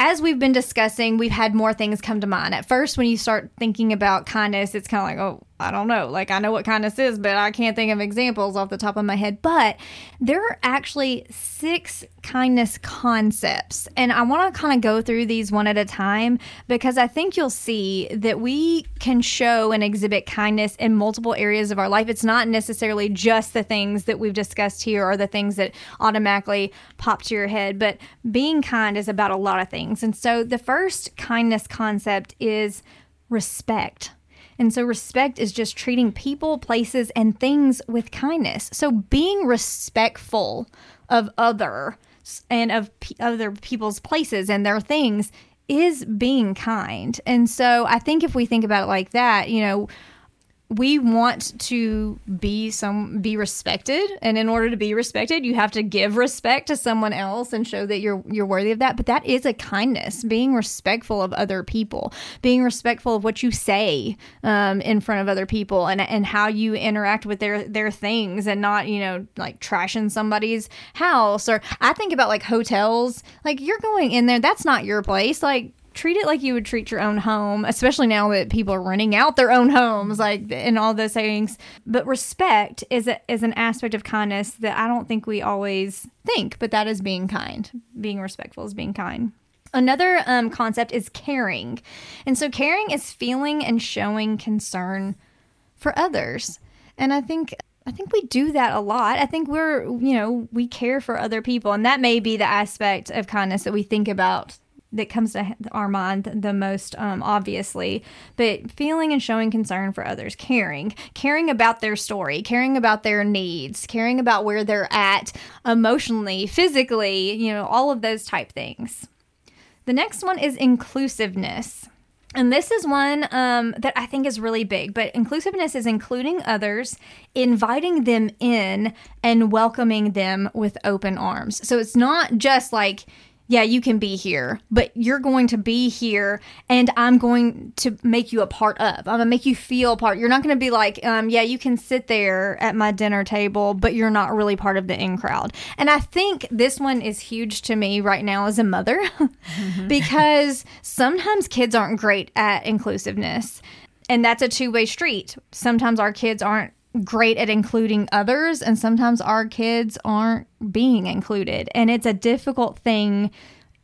As 0.03 0.19
we've 0.19 0.39
been 0.39 0.51
discussing, 0.51 1.17
we've 1.17 1.29
had 1.29 1.53
more 1.53 1.75
things 1.75 2.01
come 2.01 2.21
to 2.21 2.27
mind. 2.27 2.55
At 2.55 2.67
first, 2.67 2.97
when 2.97 3.05
you 3.05 3.17
start 3.17 3.51
thinking 3.59 3.93
about 3.93 4.25
kindness, 4.25 4.73
it's 4.73 4.87
kind 4.87 5.01
of 5.03 5.07
like, 5.07 5.19
oh, 5.19 5.45
I 5.61 5.71
don't 5.71 5.87
know. 5.87 6.07
Like, 6.09 6.31
I 6.31 6.39
know 6.39 6.51
what 6.51 6.65
kindness 6.65 6.97
is, 6.97 7.19
but 7.19 7.35
I 7.37 7.51
can't 7.51 7.75
think 7.75 7.91
of 7.91 7.99
examples 7.99 8.55
off 8.55 8.69
the 8.69 8.77
top 8.77 8.97
of 8.97 9.05
my 9.05 9.15
head. 9.15 9.41
But 9.41 9.77
there 10.19 10.43
are 10.43 10.59
actually 10.63 11.25
six 11.29 12.03
kindness 12.23 12.77
concepts. 12.79 13.87
And 13.95 14.11
I 14.11 14.23
want 14.23 14.53
to 14.53 14.59
kind 14.59 14.73
of 14.73 14.81
go 14.81 15.01
through 15.01 15.27
these 15.27 15.51
one 15.51 15.67
at 15.67 15.77
a 15.77 15.85
time 15.85 16.39
because 16.67 16.97
I 16.97 17.07
think 17.07 17.37
you'll 17.37 17.49
see 17.49 18.07
that 18.13 18.39
we 18.39 18.83
can 18.99 19.21
show 19.21 19.71
and 19.71 19.83
exhibit 19.83 20.25
kindness 20.25 20.75
in 20.77 20.95
multiple 20.95 21.35
areas 21.35 21.71
of 21.71 21.79
our 21.79 21.89
life. 21.89 22.09
It's 22.09 22.23
not 22.23 22.47
necessarily 22.47 23.09
just 23.09 23.53
the 23.53 23.63
things 23.63 24.05
that 24.05 24.19
we've 24.19 24.33
discussed 24.33 24.83
here 24.83 25.05
or 25.07 25.15
the 25.15 25.27
things 25.27 25.55
that 25.57 25.73
automatically 25.99 26.73
pop 26.97 27.21
to 27.23 27.35
your 27.35 27.47
head, 27.47 27.77
but 27.77 27.97
being 28.29 28.61
kind 28.61 28.97
is 28.97 29.07
about 29.07 29.31
a 29.31 29.37
lot 29.37 29.59
of 29.59 29.69
things. 29.69 30.03
And 30.03 30.15
so 30.15 30.43
the 30.43 30.57
first 30.57 31.15
kindness 31.17 31.67
concept 31.67 32.35
is 32.39 32.83
respect. 33.29 34.11
And 34.61 34.71
so, 34.71 34.83
respect 34.83 35.39
is 35.39 35.51
just 35.51 35.75
treating 35.75 36.11
people, 36.11 36.59
places, 36.59 37.09
and 37.15 37.37
things 37.39 37.81
with 37.87 38.11
kindness. 38.11 38.69
So, 38.71 38.91
being 38.91 39.47
respectful 39.47 40.67
of 41.09 41.31
other 41.35 41.97
and 42.47 42.71
of 42.71 42.99
p- 42.99 43.15
other 43.19 43.53
people's 43.53 43.99
places 43.99 44.51
and 44.51 44.63
their 44.63 44.79
things 44.79 45.31
is 45.67 46.05
being 46.05 46.53
kind. 46.53 47.19
And 47.25 47.49
so, 47.49 47.87
I 47.87 47.97
think 47.97 48.23
if 48.23 48.35
we 48.35 48.45
think 48.45 48.63
about 48.63 48.83
it 48.83 48.85
like 48.85 49.09
that, 49.13 49.49
you 49.49 49.61
know, 49.61 49.87
we 50.71 50.97
want 50.97 51.59
to 51.59 52.17
be 52.39 52.71
some 52.71 53.19
be 53.19 53.35
respected. 53.35 54.09
And 54.21 54.37
in 54.37 54.47
order 54.47 54.69
to 54.69 54.77
be 54.77 54.93
respected 54.93 55.45
you 55.45 55.55
have 55.55 55.71
to 55.71 55.83
give 55.83 56.15
respect 56.15 56.67
to 56.67 56.77
someone 56.77 57.11
else 57.11 57.51
and 57.51 57.67
show 57.67 57.85
that 57.85 57.99
you're 57.99 58.23
you're 58.29 58.45
worthy 58.45 58.71
of 58.71 58.79
that. 58.79 58.95
But 58.95 59.05
that 59.07 59.25
is 59.25 59.45
a 59.45 59.53
kindness 59.53 60.23
being 60.23 60.55
respectful 60.55 61.21
of 61.21 61.33
other 61.33 61.63
people 61.63 62.13
being 62.41 62.63
respectful 62.63 63.15
of 63.15 63.23
what 63.23 63.43
you 63.43 63.51
say 63.51 64.15
um, 64.43 64.79
in 64.81 65.01
front 65.01 65.21
of 65.21 65.27
other 65.27 65.45
people 65.45 65.87
and 65.87 65.99
and 65.99 66.25
how 66.25 66.47
you 66.47 66.73
interact 66.73 67.25
with 67.25 67.39
their 67.39 67.67
their 67.67 67.91
things 67.91 68.47
and 68.47 68.61
not 68.61 68.87
you 68.87 68.99
know 68.99 69.27
like 69.37 69.59
trashing 69.59 70.09
somebody's 70.09 70.69
house. 70.93 71.49
Or 71.49 71.61
i 71.81 71.91
think 71.93 72.13
about 72.13 72.29
like 72.29 72.43
hotels. 72.43 73.23
Like 73.43 73.59
you're 73.59 73.79
going 73.79 74.11
in 74.11 74.25
there. 74.25 74.39
That's 74.39 74.63
not 74.63 74.85
your 74.85 75.01
place. 75.01 75.43
Like 75.43 75.73
treat 75.93 76.17
it 76.17 76.25
like 76.25 76.41
you 76.41 76.53
would 76.53 76.65
treat 76.65 76.91
your 76.91 77.01
own 77.01 77.17
home, 77.17 77.65
especially 77.65 78.07
now 78.07 78.29
that 78.29 78.49
people 78.49 78.73
are 78.73 78.81
renting 78.81 79.15
out 79.15 79.35
their 79.35 79.51
own 79.51 79.69
homes, 79.69 80.19
like 80.19 80.51
and 80.51 80.77
all 80.79 80.93
those 80.93 81.13
things. 81.13 81.57
But 81.85 82.07
respect 82.07 82.83
is 82.89 83.07
a, 83.07 83.19
is 83.27 83.43
an 83.43 83.53
aspect 83.53 83.93
of 83.93 84.03
kindness 84.03 84.51
that 84.51 84.77
I 84.77 84.87
don't 84.87 85.07
think 85.07 85.27
we 85.27 85.41
always 85.41 86.07
think, 86.25 86.59
but 86.59 86.71
that 86.71 86.87
is 86.87 87.01
being 87.01 87.27
kind. 87.27 87.69
Being 87.99 88.21
respectful 88.21 88.65
is 88.65 88.73
being 88.73 88.93
kind. 88.93 89.33
Another 89.73 90.21
um, 90.25 90.49
concept 90.49 90.91
is 90.91 91.09
caring, 91.09 91.81
and 92.25 92.37
so 92.37 92.49
caring 92.49 92.91
is 92.91 93.11
feeling 93.11 93.63
and 93.63 93.81
showing 93.81 94.37
concern 94.37 95.15
for 95.75 95.97
others. 95.97 96.59
And 96.97 97.13
I 97.13 97.21
think 97.21 97.55
I 97.85 97.91
think 97.91 98.13
we 98.13 98.21
do 98.21 98.51
that 98.51 98.73
a 98.73 98.79
lot. 98.79 99.17
I 99.17 99.25
think 99.25 99.47
we're, 99.47 99.83
you 99.83 100.13
know, 100.13 100.47
we 100.51 100.67
care 100.67 101.01
for 101.01 101.19
other 101.19 101.41
people. 101.41 101.71
And 101.71 101.85
that 101.85 101.99
may 101.99 102.19
be 102.19 102.37
the 102.37 102.43
aspect 102.43 103.09
of 103.09 103.25
kindness 103.27 103.63
that 103.63 103.73
we 103.73 103.81
think 103.81 104.07
about 104.07 104.59
that 104.93 105.09
comes 105.09 105.33
to 105.33 105.55
our 105.71 105.87
mind 105.87 106.25
the 106.33 106.53
most 106.53 106.95
um, 106.97 107.23
obviously 107.23 108.03
but 108.35 108.69
feeling 108.71 109.13
and 109.13 109.23
showing 109.23 109.49
concern 109.51 109.93
for 109.93 110.05
others 110.05 110.35
caring 110.35 110.93
caring 111.13 111.49
about 111.49 111.81
their 111.81 111.95
story 111.95 112.41
caring 112.41 112.77
about 112.77 113.03
their 113.03 113.23
needs 113.23 113.85
caring 113.87 114.19
about 114.19 114.45
where 114.45 114.63
they're 114.63 114.91
at 114.91 115.31
emotionally 115.65 116.45
physically 116.47 117.33
you 117.33 117.51
know 117.53 117.65
all 117.65 117.91
of 117.91 118.01
those 118.01 118.25
type 118.25 118.51
things 118.51 119.07
the 119.85 119.93
next 119.93 120.23
one 120.23 120.37
is 120.37 120.55
inclusiveness 120.55 121.87
and 122.33 122.51
this 122.51 122.71
is 122.71 122.87
one 122.87 123.27
um, 123.31 123.75
that 123.77 123.93
I 123.97 124.05
think 124.05 124.25
is 124.25 124.39
really 124.39 124.63
big, 124.63 124.93
but 124.93 125.13
inclusiveness 125.13 125.75
is 125.75 125.85
including 125.85 126.41
others, 126.43 126.97
inviting 127.35 128.05
them 128.05 128.29
in, 128.39 128.93
and 129.21 129.51
welcoming 129.51 130.11
them 130.11 130.49
with 130.53 130.77
open 130.85 131.17
arms. 131.17 131.67
So 131.67 131.77
it's 131.77 131.95
not 131.95 132.37
just 132.37 132.71
like 132.71 133.05
yeah, 133.51 133.63
you 133.63 133.81
can 133.81 133.99
be 133.99 134.15
here, 134.15 134.61
but 134.71 134.95
you're 134.95 135.19
going 135.19 135.45
to 135.47 135.57
be 135.57 135.89
here 135.89 136.39
and 136.69 136.89
I'm 136.95 137.17
going 137.17 137.73
to 137.75 137.97
make 138.01 138.31
you 138.31 138.39
a 138.39 138.47
part 138.47 138.77
of. 138.77 138.99
I'm 138.99 139.03
going 139.03 139.19
to 139.19 139.25
make 139.25 139.45
you 139.45 139.57
feel 139.57 139.97
part. 139.97 140.17
You're 140.17 140.29
not 140.29 140.41
going 140.41 140.55
to 140.55 140.59
be 140.59 140.71
like, 140.71 141.05
um, 141.05 141.29
yeah, 141.29 141.41
you 141.41 141.59
can 141.59 141.75
sit 141.75 142.07
there 142.07 142.55
at 142.63 142.77
my 142.77 142.93
dinner 142.93 143.25
table, 143.25 143.73
but 143.73 143.93
you're 143.93 144.09
not 144.09 144.33
really 144.33 144.55
part 144.55 144.77
of 144.77 144.87
the 144.87 144.97
in 144.97 145.17
crowd. 145.17 145.51
And 145.77 145.89
I 145.89 145.99
think 145.99 146.47
this 146.49 146.79
one 146.79 147.01
is 147.01 147.19
huge 147.19 147.61
to 147.63 147.75
me 147.75 147.99
right 147.99 148.23
now 148.23 148.45
as 148.45 148.57
a 148.57 148.63
mother 148.63 148.97
mm-hmm. 149.19 149.89
because 149.89 150.63
sometimes 150.81 151.49
kids 151.49 151.75
aren't 151.75 151.99
great 151.99 152.31
at 152.37 152.65
inclusiveness. 152.65 153.61
And 154.07 154.23
that's 154.23 154.41
a 154.41 154.47
two 154.47 154.71
way 154.71 154.85
street. 154.85 155.35
Sometimes 155.51 155.99
our 155.99 156.13
kids 156.13 156.41
aren't 156.41 156.71
great 157.03 157.37
at 157.37 157.49
including 157.49 158.07
others 158.11 158.61
and 158.61 158.77
sometimes 158.77 159.21
our 159.21 159.45
kids 159.45 159.97
aren't 160.03 160.47
being 160.71 161.07
included. 161.07 161.69
And 161.73 161.89
it's 161.89 162.05
a 162.05 162.13
difficult 162.13 162.79
thing 162.79 163.31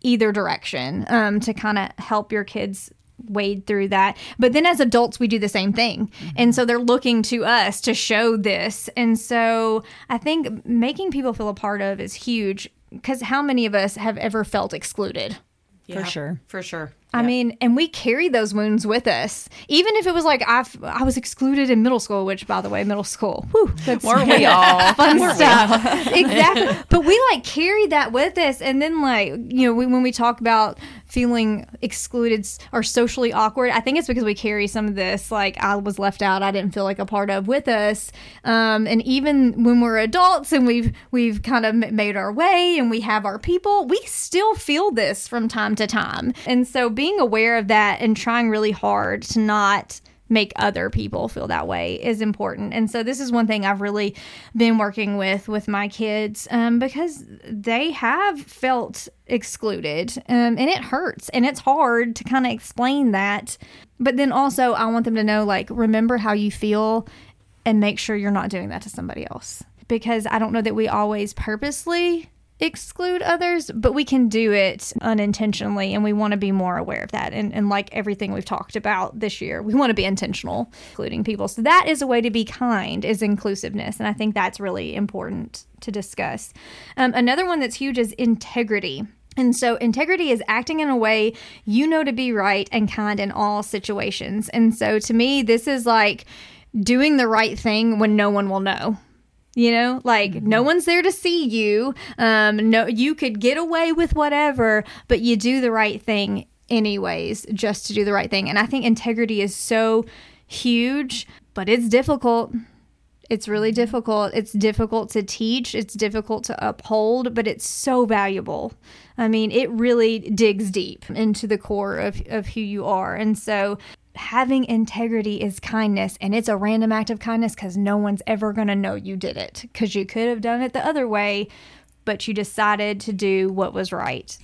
either 0.01 0.31
direction 0.31 1.05
um, 1.09 1.39
to 1.39 1.53
kind 1.53 1.77
of 1.77 1.89
help 1.97 2.31
your 2.31 2.43
kids 2.43 2.91
wade 3.29 3.65
through 3.65 3.87
that. 3.87 4.17
But 4.37 4.53
then 4.53 4.65
as 4.65 4.79
adults 4.79 5.19
we 5.19 5.27
do 5.27 5.39
the 5.39 5.49
same 5.49 5.73
thing. 5.73 6.07
Mm-hmm. 6.07 6.29
and 6.35 6.55
so 6.55 6.65
they're 6.65 6.79
looking 6.79 7.23
to 7.23 7.45
us 7.45 7.81
to 7.81 7.93
show 7.93 8.37
this. 8.37 8.89
And 8.95 9.17
so 9.17 9.83
i 10.09 10.17
think 10.17 10.65
making 10.65 11.11
people 11.11 11.33
feel 11.33 11.49
a 11.49 11.53
part 11.53 11.81
of 11.81 11.99
is 11.99 12.13
huge 12.13 12.69
because 12.91 13.21
how 13.21 13.41
many 13.41 13.65
of 13.65 13.75
us 13.75 13.95
have 13.95 14.17
ever 14.17 14.43
felt 14.43 14.73
excluded? 14.73 15.37
Yeah, 15.85 16.01
for 16.01 16.05
sure. 16.05 16.41
for 16.47 16.61
sure 16.61 16.91
I 17.13 17.23
mean, 17.23 17.57
and 17.61 17.75
we 17.75 17.87
carry 17.87 18.29
those 18.29 18.53
wounds 18.53 18.85
with 18.85 19.07
us. 19.07 19.47
Even 19.67 19.95
if 19.95 20.05
it 20.05 20.13
was 20.13 20.25
like 20.25 20.43
I 20.45 20.65
I 20.83 21.03
was 21.03 21.17
excluded 21.17 21.69
in 21.69 21.81
middle 21.81 21.99
school, 21.99 22.25
which 22.25 22.45
by 22.45 22.61
the 22.61 22.69
way, 22.69 22.83
middle 22.83 23.03
school, 23.03 23.47
whew, 23.51 23.71
that's 23.85 24.03
weren't 24.03 24.29
we 24.29 24.45
all 24.45 24.93
fun 24.93 25.19
stuff. 25.33 26.07
exactly. 26.13 26.77
But 26.89 27.05
we 27.05 27.19
like 27.31 27.43
carry 27.43 27.87
that 27.87 28.11
with 28.11 28.37
us, 28.37 28.61
and 28.61 28.81
then 28.81 29.01
like 29.01 29.29
you 29.29 29.67
know 29.67 29.73
we, 29.73 29.85
when 29.85 30.03
we 30.03 30.11
talk 30.11 30.41
about 30.41 30.77
feeling 31.05 31.65
excluded 31.81 32.45
or 32.73 32.83
socially 32.83 33.31
awkward, 33.31 33.71
I 33.71 33.79
think 33.79 33.97
it's 33.97 34.07
because 34.07 34.25
we 34.25 34.35
carry 34.35 34.67
some 34.67 34.87
of 34.87 34.95
this 34.95 35.31
like 35.31 35.57
I 35.57 35.77
was 35.77 35.97
left 35.97 36.21
out, 36.21 36.43
I 36.43 36.51
didn't 36.51 36.73
feel 36.73 36.83
like 36.83 36.99
a 36.99 37.05
part 37.05 37.29
of 37.29 37.47
with 37.47 37.67
us. 37.69 38.11
Um, 38.43 38.85
and 38.85 39.01
even 39.03 39.63
when 39.63 39.79
we're 39.79 39.97
adults 39.97 40.51
and 40.51 40.67
we've 40.67 40.91
we've 41.11 41.41
kind 41.41 41.65
of 41.65 41.73
made 41.73 42.17
our 42.17 42.33
way 42.33 42.75
and 42.77 42.89
we 42.91 42.99
have 43.01 43.25
our 43.25 43.39
people, 43.39 43.87
we 43.87 43.97
still 44.05 44.55
feel 44.55 44.91
this 44.91 45.27
from 45.27 45.47
time 45.47 45.75
to 45.77 45.87
time. 45.87 46.33
And 46.45 46.67
so 46.67 46.89
being 46.97 47.19
aware 47.19 47.59
of 47.59 47.67
that 47.67 48.01
and 48.01 48.17
trying 48.17 48.49
really 48.49 48.71
hard 48.71 49.21
to 49.21 49.39
not 49.39 50.01
make 50.29 50.51
other 50.55 50.89
people 50.89 51.27
feel 51.27 51.47
that 51.47 51.67
way 51.67 51.93
is 52.03 52.21
important. 52.21 52.73
And 52.73 52.89
so 52.89 53.03
this 53.03 53.19
is 53.19 53.31
one 53.31 53.45
thing 53.45 53.65
i've 53.65 53.81
really 53.81 54.15
been 54.55 54.79
working 54.79 55.15
with 55.15 55.47
with 55.47 55.67
my 55.67 55.87
kids 55.87 56.47
um, 56.49 56.79
because 56.79 57.23
they 57.47 57.91
have 57.91 58.41
felt 58.41 59.07
excluded 59.27 60.17
um, 60.27 60.57
and 60.57 60.69
it 60.69 60.79
hurts 60.79 61.29
and 61.29 61.45
it's 61.45 61.59
hard 61.59 62.15
to 62.15 62.23
kind 62.23 62.47
of 62.47 62.51
explain 62.51 63.11
that. 63.11 63.57
But 63.99 64.17
then 64.17 64.31
also 64.31 64.73
i 64.73 64.85
want 64.87 65.05
them 65.05 65.15
to 65.15 65.23
know 65.23 65.45
like 65.45 65.69
remember 65.69 66.17
how 66.17 66.33
you 66.33 66.49
feel 66.51 67.07
and 67.63 67.79
make 67.79 67.99
sure 67.99 68.15
you're 68.15 68.31
not 68.31 68.49
doing 68.49 68.69
that 68.69 68.81
to 68.81 68.89
somebody 68.89 69.27
else. 69.29 69.63
Because 69.87 70.25
i 70.25 70.39
don't 70.39 70.51
know 70.51 70.63
that 70.63 70.75
we 70.75 70.87
always 70.87 71.33
purposely 71.33 72.27
exclude 72.59 73.21
others, 73.21 73.69
but 73.73 73.93
we 73.93 74.03
can 74.03 74.29
do 74.29 74.51
it 74.51 74.91
unintentionally, 75.01 75.93
and 75.93 76.03
we 76.03 76.13
want 76.13 76.31
to 76.31 76.37
be 76.37 76.51
more 76.51 76.77
aware 76.77 77.01
of 77.01 77.11
that. 77.11 77.33
And, 77.33 77.53
and 77.53 77.69
like 77.69 77.89
everything 77.93 78.33
we've 78.33 78.45
talked 78.45 78.75
about 78.75 79.19
this 79.19 79.41
year, 79.41 79.61
we 79.61 79.75
want 79.75 79.91
to 79.91 79.93
be 79.93 80.05
intentional, 80.05 80.71
including 80.89 81.23
people. 81.23 81.47
So 81.47 81.61
that 81.61 81.85
is 81.87 82.01
a 82.01 82.07
way 82.07 82.21
to 82.21 82.31
be 82.31 82.45
kind, 82.45 83.05
is 83.05 83.21
inclusiveness, 83.21 83.99
and 83.99 84.07
I 84.07 84.13
think 84.13 84.33
that's 84.33 84.59
really 84.59 84.95
important 84.95 85.65
to 85.81 85.91
discuss. 85.91 86.53
Um, 86.95 87.13
another 87.13 87.45
one 87.45 87.59
that's 87.59 87.75
huge 87.75 87.97
is 87.97 88.11
integrity. 88.13 89.03
And 89.35 89.55
so, 89.55 89.75
integrity 89.75 90.31
is 90.31 90.41
acting 90.47 90.79
in 90.79 90.89
a 90.89 90.97
way 90.97 91.33
you 91.63 91.85
know 91.85 92.03
to 92.03 92.11
be 92.11 92.31
right 92.31 92.67
and 92.71 92.91
kind 92.91 93.19
in 93.19 93.31
all 93.31 93.61
situations. 93.61 94.49
And 94.49 94.73
so, 94.73 94.97
to 94.97 95.13
me, 95.13 95.43
this 95.43 95.67
is 95.67 95.85
like 95.85 96.25
doing 96.75 97.17
the 97.17 97.27
right 97.27 97.57
thing 97.57 97.99
when 97.99 98.15
no 98.15 98.31
one 98.31 98.49
will 98.49 98.61
know 98.61 98.97
you 99.57 99.71
know 99.71 99.99
like 100.03 100.33
mm-hmm. 100.33 100.47
no 100.47 100.61
one's 100.61 100.85
there 100.85 101.01
to 101.01 101.11
see 101.11 101.45
you. 101.45 101.95
Um 102.17 102.69
no 102.69 102.85
you 102.85 103.15
could 103.15 103.39
get 103.39 103.57
away 103.57 103.91
with 103.91 104.13
whatever 104.13 104.83
but 105.07 105.19
you 105.19 105.35
do 105.35 105.59
the 105.59 105.71
right 105.71 106.01
thing 106.01 106.45
anyways 106.69 107.45
just 107.53 107.87
to 107.87 107.93
do 107.93 108.05
the 108.05 108.13
right 108.13 108.29
thing. 108.29 108.49
And 108.49 108.59
i 108.59 108.65
think 108.67 108.85
integrity 108.85 109.41
is 109.41 109.55
so 109.55 110.05
huge 110.45 111.27
but 111.55 111.67
it's 111.67 111.89
difficult. 111.89 112.53
It's 113.31 113.47
really 113.47 113.71
mm-hmm. 113.71 113.83
difficult. 113.83 114.31
It's 114.35 114.53
difficult 114.53 115.09
to 115.09 115.23
teach. 115.23 115.73
It's 115.73 115.95
difficult 115.95 116.43
to 116.45 116.67
uphold 116.67 117.33
but 117.33 117.47
it's 117.47 117.67
so 117.67 118.05
valuable. 118.05 118.73
I 119.17 119.27
mean 119.27 119.49
it 119.51 119.71
really 119.71 120.19
digs 120.19 120.69
deep 120.69 121.09
into 121.09 121.47
the 121.47 121.57
core 121.57 121.97
of, 121.97 122.21
of 122.27 122.45
who 122.49 122.61
you 122.61 122.85
are. 122.85 123.15
And 123.15 123.35
so 123.35 123.79
having 124.17 124.65
integrity 124.65 125.41
is 125.41 125.59
kindness 125.59 126.17
and 126.19 126.35
it's 126.35 126.49
a 126.49 126.57
random 126.57 126.91
act 126.91 127.09
of 127.09 127.19
kindness 127.19 127.55
because 127.55 127.77
no 127.77 127.97
one's 127.97 128.21
ever 128.27 128.53
going 128.53 128.67
to 128.67 128.75
know 128.75 128.95
you 128.95 129.15
did 129.15 129.37
it 129.37 129.61
because 129.61 129.95
you 129.95 130.05
could 130.05 130.27
have 130.27 130.41
done 130.41 130.61
it 130.61 130.73
the 130.73 130.85
other 130.85 131.07
way 131.07 131.47
but 132.05 132.27
you 132.27 132.33
decided 132.33 132.99
to 132.99 133.13
do 133.13 133.49
what 133.49 133.73
was 133.73 133.91
right 133.91 134.37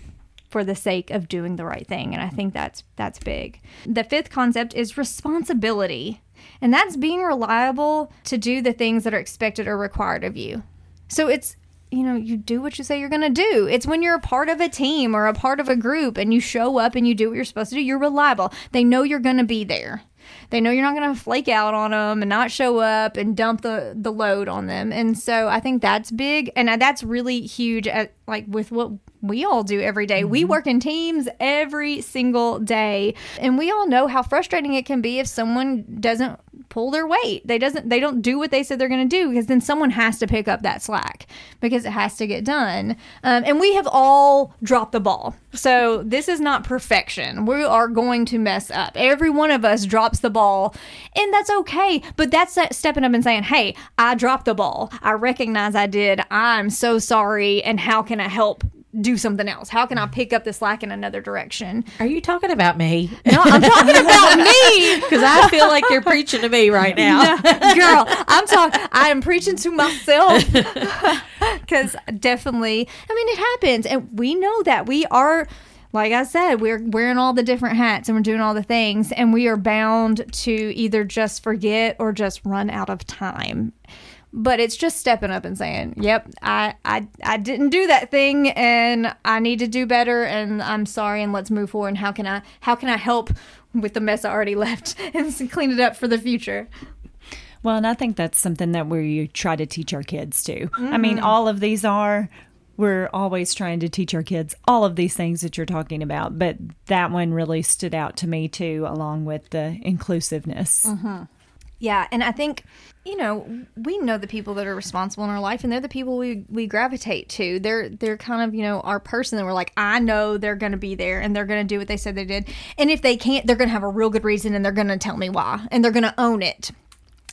for 0.50 0.64
the 0.64 0.76
sake 0.76 1.10
of 1.10 1.28
doing 1.28 1.56
the 1.56 1.66
right 1.66 1.88
thing 1.88 2.14
and 2.14 2.24
i 2.24 2.30
think 2.30 2.54
that's 2.54 2.84
that's 2.96 3.20
big. 3.20 3.60
The 3.86 4.04
fifth 4.04 4.30
concept 4.30 4.74
is 4.74 4.98
responsibility 4.98 6.22
and 6.62 6.74
that's 6.74 6.96
being 6.96 7.22
reliable 7.22 8.12
to 8.26 8.38
do 8.38 8.62
the 8.62 8.74
things 8.74 9.04
that 9.04 9.14
are 9.14 9.20
expected 9.20 9.68
or 9.68 9.78
required 9.78 10.24
of 10.24 10.38
you. 10.38 10.64
So 11.08 11.28
it's 11.28 11.56
you 11.93 12.03
know, 12.03 12.15
you 12.15 12.38
do 12.38 12.62
what 12.62 12.77
you 12.77 12.84
say 12.84 12.99
you're 12.99 13.10
going 13.10 13.21
to 13.21 13.29
do. 13.29 13.67
It's 13.67 13.86
when 13.86 14.01
you're 14.01 14.15
a 14.15 14.19
part 14.19 14.49
of 14.49 14.60
a 14.60 14.69
team 14.69 15.15
or 15.15 15.27
a 15.27 15.34
part 15.34 15.60
of 15.60 15.69
a 15.69 15.75
group 15.75 16.17
and 16.17 16.34
you 16.34 16.39
show 16.39 16.79
up 16.79 16.95
and 16.95 17.08
you 17.08 17.13
do 17.13 17.29
what 17.29 17.36
you're 17.36 17.45
supposed 17.45 17.69
to 17.69 17.75
do, 17.75 17.82
you're 17.82 17.99
reliable. 17.99 18.51
They 18.71 18.84
know 18.84 19.03
you're 19.03 19.19
going 19.19 19.38
to 19.38 19.43
be 19.43 19.63
there. 19.63 20.01
They 20.49 20.62
know 20.62 20.71
you're 20.71 20.84
not 20.84 20.95
going 20.95 21.13
to 21.13 21.19
flake 21.19 21.47
out 21.47 21.73
on 21.73 21.91
them 21.91 22.21
and 22.21 22.29
not 22.29 22.51
show 22.51 22.79
up 22.79 23.17
and 23.17 23.36
dump 23.36 23.62
the 23.62 23.93
the 23.95 24.12
load 24.12 24.47
on 24.47 24.67
them. 24.67 24.91
And 24.91 25.17
so 25.17 25.47
I 25.47 25.60
think 25.60 25.82
that's 25.82 26.12
big 26.12 26.51
and 26.56 26.69
that's 26.82 27.03
really 27.03 27.41
huge 27.41 27.88
at 27.88 28.13
like 28.27 28.45
with 28.47 28.71
what 28.71 28.91
we 29.24 29.46
all 29.46 29.64
do 29.64 29.80
every 29.80 30.06
day. 30.06 30.26
We 30.26 30.44
work 30.44 30.68
in 30.68 30.82
teams 30.82 31.30
every 31.40 32.02
single 32.02 32.60
day. 32.60 33.16
And 33.40 33.58
we 33.58 33.72
all 33.72 33.88
know 33.88 34.08
how 34.08 34.22
frustrating 34.22 34.74
it 34.74 34.86
can 34.86 35.02
be 35.02 35.20
if 35.20 35.28
someone 35.28 35.86
doesn't 36.00 36.40
pull 36.68 36.92
their 36.92 37.08
weight. 37.08 37.48
They 37.48 37.58
doesn't 37.58 37.90
they 37.90 38.00
don't 38.00 38.22
do 38.22 38.38
what 38.38 38.52
they 38.52 38.64
said 38.64 38.80
they're 38.80 38.90
going 38.90 39.08
to 39.08 39.16
do 39.16 39.30
because 39.30 39.46
then 39.46 39.62
someone 39.62 39.92
has 39.92 40.20
to 40.20 40.28
pick 40.28 40.48
up 40.48 40.62
that 40.64 40.82
slack 40.82 41.28
because 41.62 41.86
it 41.86 41.92
has 41.92 42.18
to 42.18 42.28
get 42.28 42.44
done. 42.44 42.98
Um, 43.24 43.44
and 43.46 43.60
we 43.60 43.74
have 43.76 43.88
all 43.90 44.56
dropped 44.62 44.92
the 44.92 45.00
ball. 45.00 45.36
So 45.54 46.04
this 46.04 46.28
is 46.28 46.42
not 46.42 46.63
perfection. 46.63 47.46
We 47.46 47.63
are 47.63 47.88
going 47.88 48.26
to 48.26 48.40
mess 48.40 48.69
up. 48.71 48.94
Every 48.96 49.30
one 49.30 49.52
of 49.52 49.63
us 49.63 49.86
drops 49.86 50.19
the 50.19 50.30
ball, 50.30 50.76
and 51.15 51.34
that's 51.34 51.50
okay. 51.50 52.02
But 52.17 52.32
that's 52.32 52.56
that 52.56 52.76
stepping 52.76 53.06
up 53.06 53.13
and 53.13 53.24
saying, 53.24 53.44
"Hey, 53.44 53.76
I 53.98 54.15
dropped 54.15 54.46
the 54.46 54.56
ball. 54.56 54.92
I 55.02 55.13
recognize 55.13 55.76
I 55.76 55.88
did. 55.88 56.21
I'm 56.30 56.69
so 56.69 57.00
sorry. 57.00 57.63
And 57.63 57.80
how 57.80 58.02
can 58.02 58.19
I 58.19 58.28
help 58.28 58.63
do 59.00 59.17
something 59.17 59.48
else? 59.48 59.69
How 59.69 59.85
can 59.85 59.98
I 59.98 60.06
pick 60.08 60.33
up 60.33 60.44
the 60.44 60.54
slack 60.54 60.83
in 60.83 60.91
another 60.91 61.21
direction? 61.21 61.83
Are 62.00 62.06
you 62.06 62.21
talking 62.21 62.52
about 62.52 62.77
me? 62.77 63.12
No, 63.25 63.41
I'm 63.44 63.62
talking 63.62 63.96
about 63.96 64.37
me. 64.37 65.02
Because 65.04 65.23
I 65.23 65.48
feel 65.50 65.67
like 65.67 65.83
you're 65.89 66.02
preaching 66.02 66.41
to 66.41 66.50
me 66.50 66.69
right 66.69 66.96
now. 66.96 67.37
Girl, 67.37 68.06
I'm 68.27 68.46
talking, 68.48 68.81
I 68.91 69.10
am 69.10 69.21
preaching 69.21 69.56
to 69.58 69.71
myself. 69.71 70.44
Because 71.62 71.96
definitely, 72.19 72.87
I 73.10 73.13
mean, 73.13 73.27
it 73.29 73.37
happens. 73.37 73.85
And 73.85 74.17
we 74.17 74.35
know 74.35 74.63
that 74.63 74.85
we 74.85 75.06
are, 75.08 75.48
like 75.91 76.13
I 76.13 76.23
said, 76.23 76.56
we're 76.62 76.81
wearing 76.81 77.17
all 77.17 77.33
the 77.33 77.44
different 77.44 77.77
hats 77.77 78.08
and 78.10 78.17
we're 78.17 78.21
doing 78.23 78.41
all 78.41 78.54
the 78.54 78.63
things. 78.63 79.12
And 79.12 79.33
we 79.33 79.48
are 79.48 79.58
bound 79.58 80.25
to 80.31 80.52
either 80.52 81.04
just 81.04 81.44
forget 81.44 81.96
or 82.00 82.12
just 82.12 82.41
run 82.46 82.69
out 82.69 82.89
of 82.89 83.06
time 83.06 83.73
but 84.34 84.60
it's 84.60 84.75
just 84.75 84.98
stepping 84.98 85.29
up 85.29 85.46
and 85.46 85.56
saying, 85.56 85.94
"Yep, 85.98 86.31
I, 86.42 86.73
I 86.84 87.08
I 87.23 87.38
didn't 87.38 87.69
do 87.69 87.86
that 87.88 88.10
thing, 88.10 88.50
and 88.50 89.15
I 89.23 89.40
need 89.40 89.60
to 89.60 89.67
do 89.67 89.86
better, 89.86 90.23
and 90.23 90.62
I'm 90.62 90.88
sorry, 90.88 91.21
and 91.21 91.31
let's 91.31 91.52
move 91.52 91.69
forward. 91.69 91.90
And 91.90 91.98
how 92.00 92.12
can 92.12 92.25
I 92.25 92.42
how 92.62 92.75
can 92.75 92.90
I 92.90 92.98
help 92.98 93.29
with 93.73 93.94
the 93.94 94.02
mess 94.02 94.25
I 94.25 94.31
already 94.31 94.56
left 94.56 94.96
and 95.13 95.52
clean 95.52 95.71
it 95.71 95.79
up 95.79 95.96
for 95.96 96.08
the 96.08 96.17
future?" 96.17 96.67
Well, 97.62 97.77
and 97.77 97.88
I 97.88 97.94
think 97.94 98.17
that's 98.17 98.40
something 98.40 98.73
that 98.73 98.88
we 98.88 99.27
try 99.27 99.56
to 99.56 99.65
teach 99.65 99.94
our 99.94 100.04
kids 100.04 100.44
too. 100.44 100.69
I 100.77 100.98
mean, 100.98 101.17
mm-hmm. 101.17 101.25
all 101.25 101.48
of 101.48 101.60
these 101.60 101.86
are. 101.86 102.29
We're 102.75 103.08
always 103.13 103.54
trying 103.54 103.81
to 103.81 103.88
teach 103.88 104.15
our 104.15 104.23
kids 104.23 104.56
all 104.67 104.84
of 104.84 104.96
these 104.96 105.15
things 105.15 105.42
that 105.42 105.58
you're 105.58 105.65
talking 105.67 106.02
about, 106.02 106.40
but 106.40 106.58
that 106.88 107.12
one 107.12 107.31
really 107.31 107.62
stood 107.62 107.94
out 107.94 108.17
to 108.17 108.27
me 108.27 108.48
too, 108.48 108.86
along 108.90 109.25
with 109.25 109.48
the 109.52 109.77
inclusiveness. 109.84 110.88
Mm-hmm. 110.88 111.23
Yeah, 111.84 112.08
and 112.13 112.23
I 112.23 112.31
think 112.31 112.63
you 113.04 113.17
know 113.17 113.46
we 113.75 113.98
know 113.98 114.17
the 114.17 114.25
people 114.25 114.54
that 114.54 114.65
are 114.65 114.73
responsible 114.73 115.25
in 115.25 115.29
our 115.29 115.42
life, 115.42 115.65
and 115.65 115.73
they're 115.73 115.81
the 115.81 115.90
people 115.90 116.17
we 116.17 116.46
we 116.48 116.65
gravitate 116.65 117.27
to. 117.31 117.60
They're 117.60 117.90
they're 117.90 118.15
kind 118.15 118.42
of 118.42 118.56
you 118.56 118.62
know 118.62 118.79
our 118.79 119.02
person 119.02 119.38
that 119.38 119.44
we're 119.44 119.52
like, 119.52 119.73
I 119.75 120.00
know 120.00 120.38
they're 120.38 120.56
going 120.56 120.71
to 120.71 120.77
be 120.77 120.96
there, 120.96 121.19
and 121.19 121.36
they're 121.36 121.46
going 121.46 121.67
to 121.67 121.67
do 121.67 121.79
what 121.79 121.90
they 121.90 121.98
said 121.98 122.15
they 122.15 122.23
did. 122.23 122.48
And 122.77 122.90
if 122.90 123.02
they 123.02 123.17
can't, 123.17 123.46
they're 123.46 123.58
going 123.58 123.67
to 123.67 123.73
have 123.73 123.84
a 123.84 123.90
real 123.90 124.10
good 124.10 124.23
reason, 124.23 124.56
and 124.56 124.63
they're 124.63 124.71
going 124.71 124.88
to 124.88 124.98
tell 124.98 125.17
me 125.17 125.29
why, 125.29 125.67
and 125.71 125.84
they're 125.84 125.92
going 125.92 126.04
to 126.04 126.15
own 126.17 126.42
it. 126.42 126.71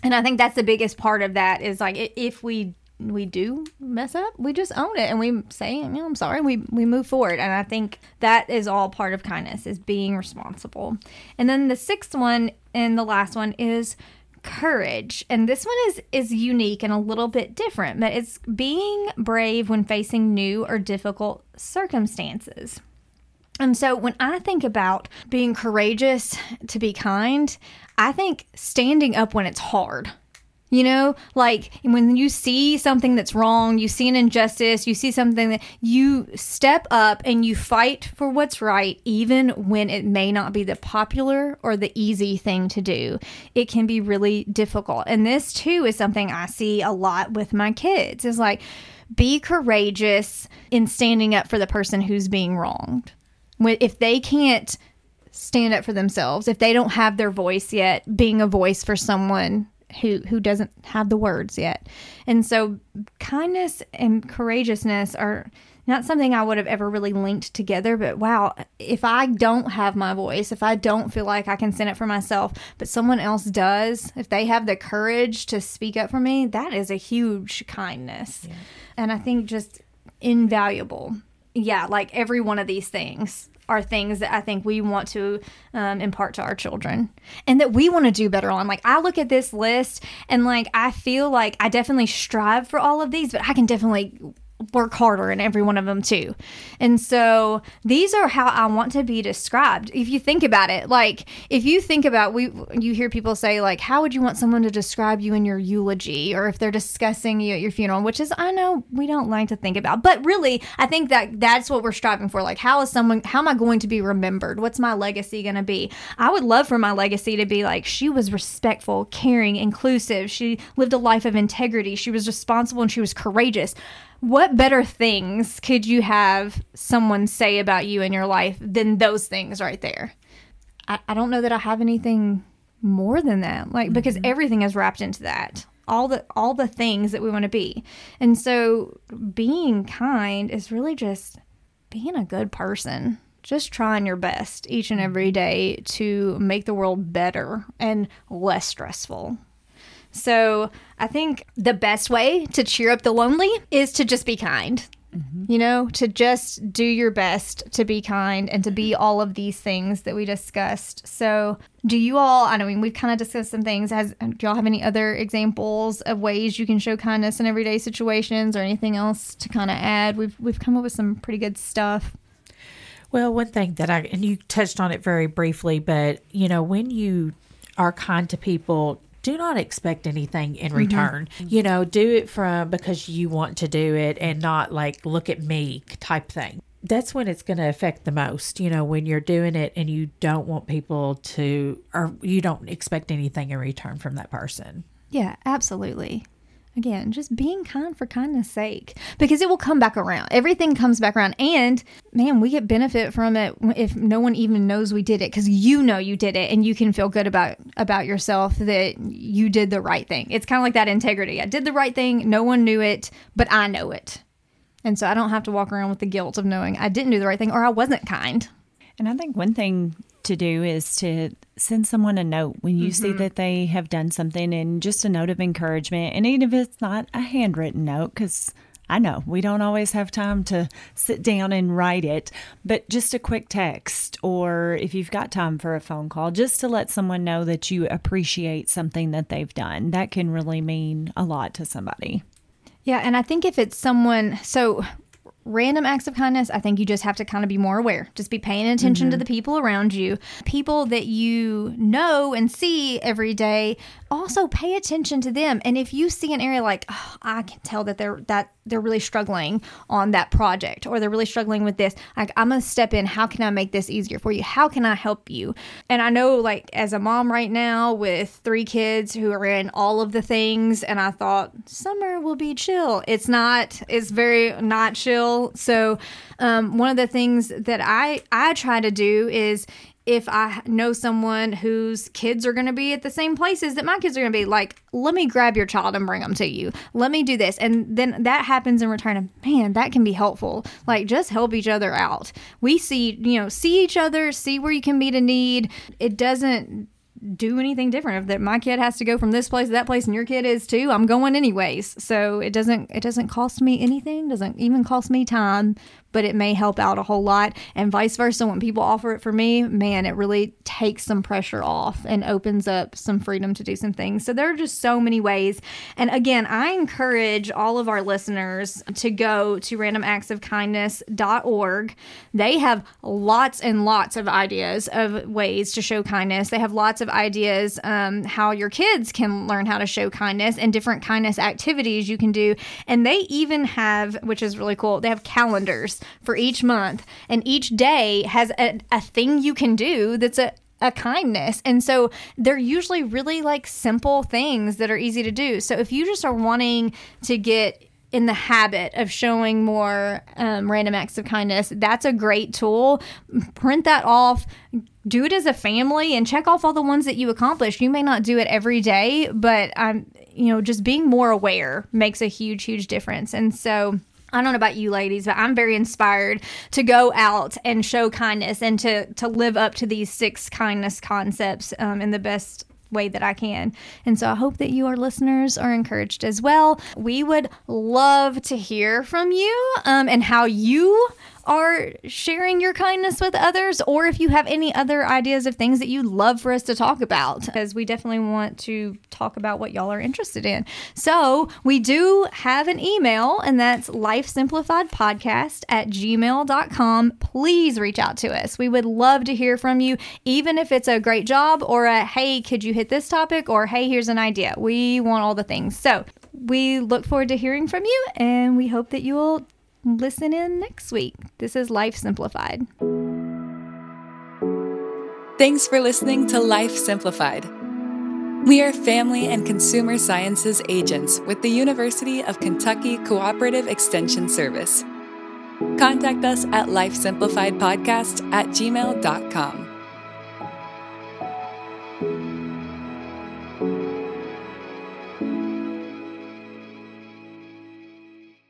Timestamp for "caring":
119.07-119.57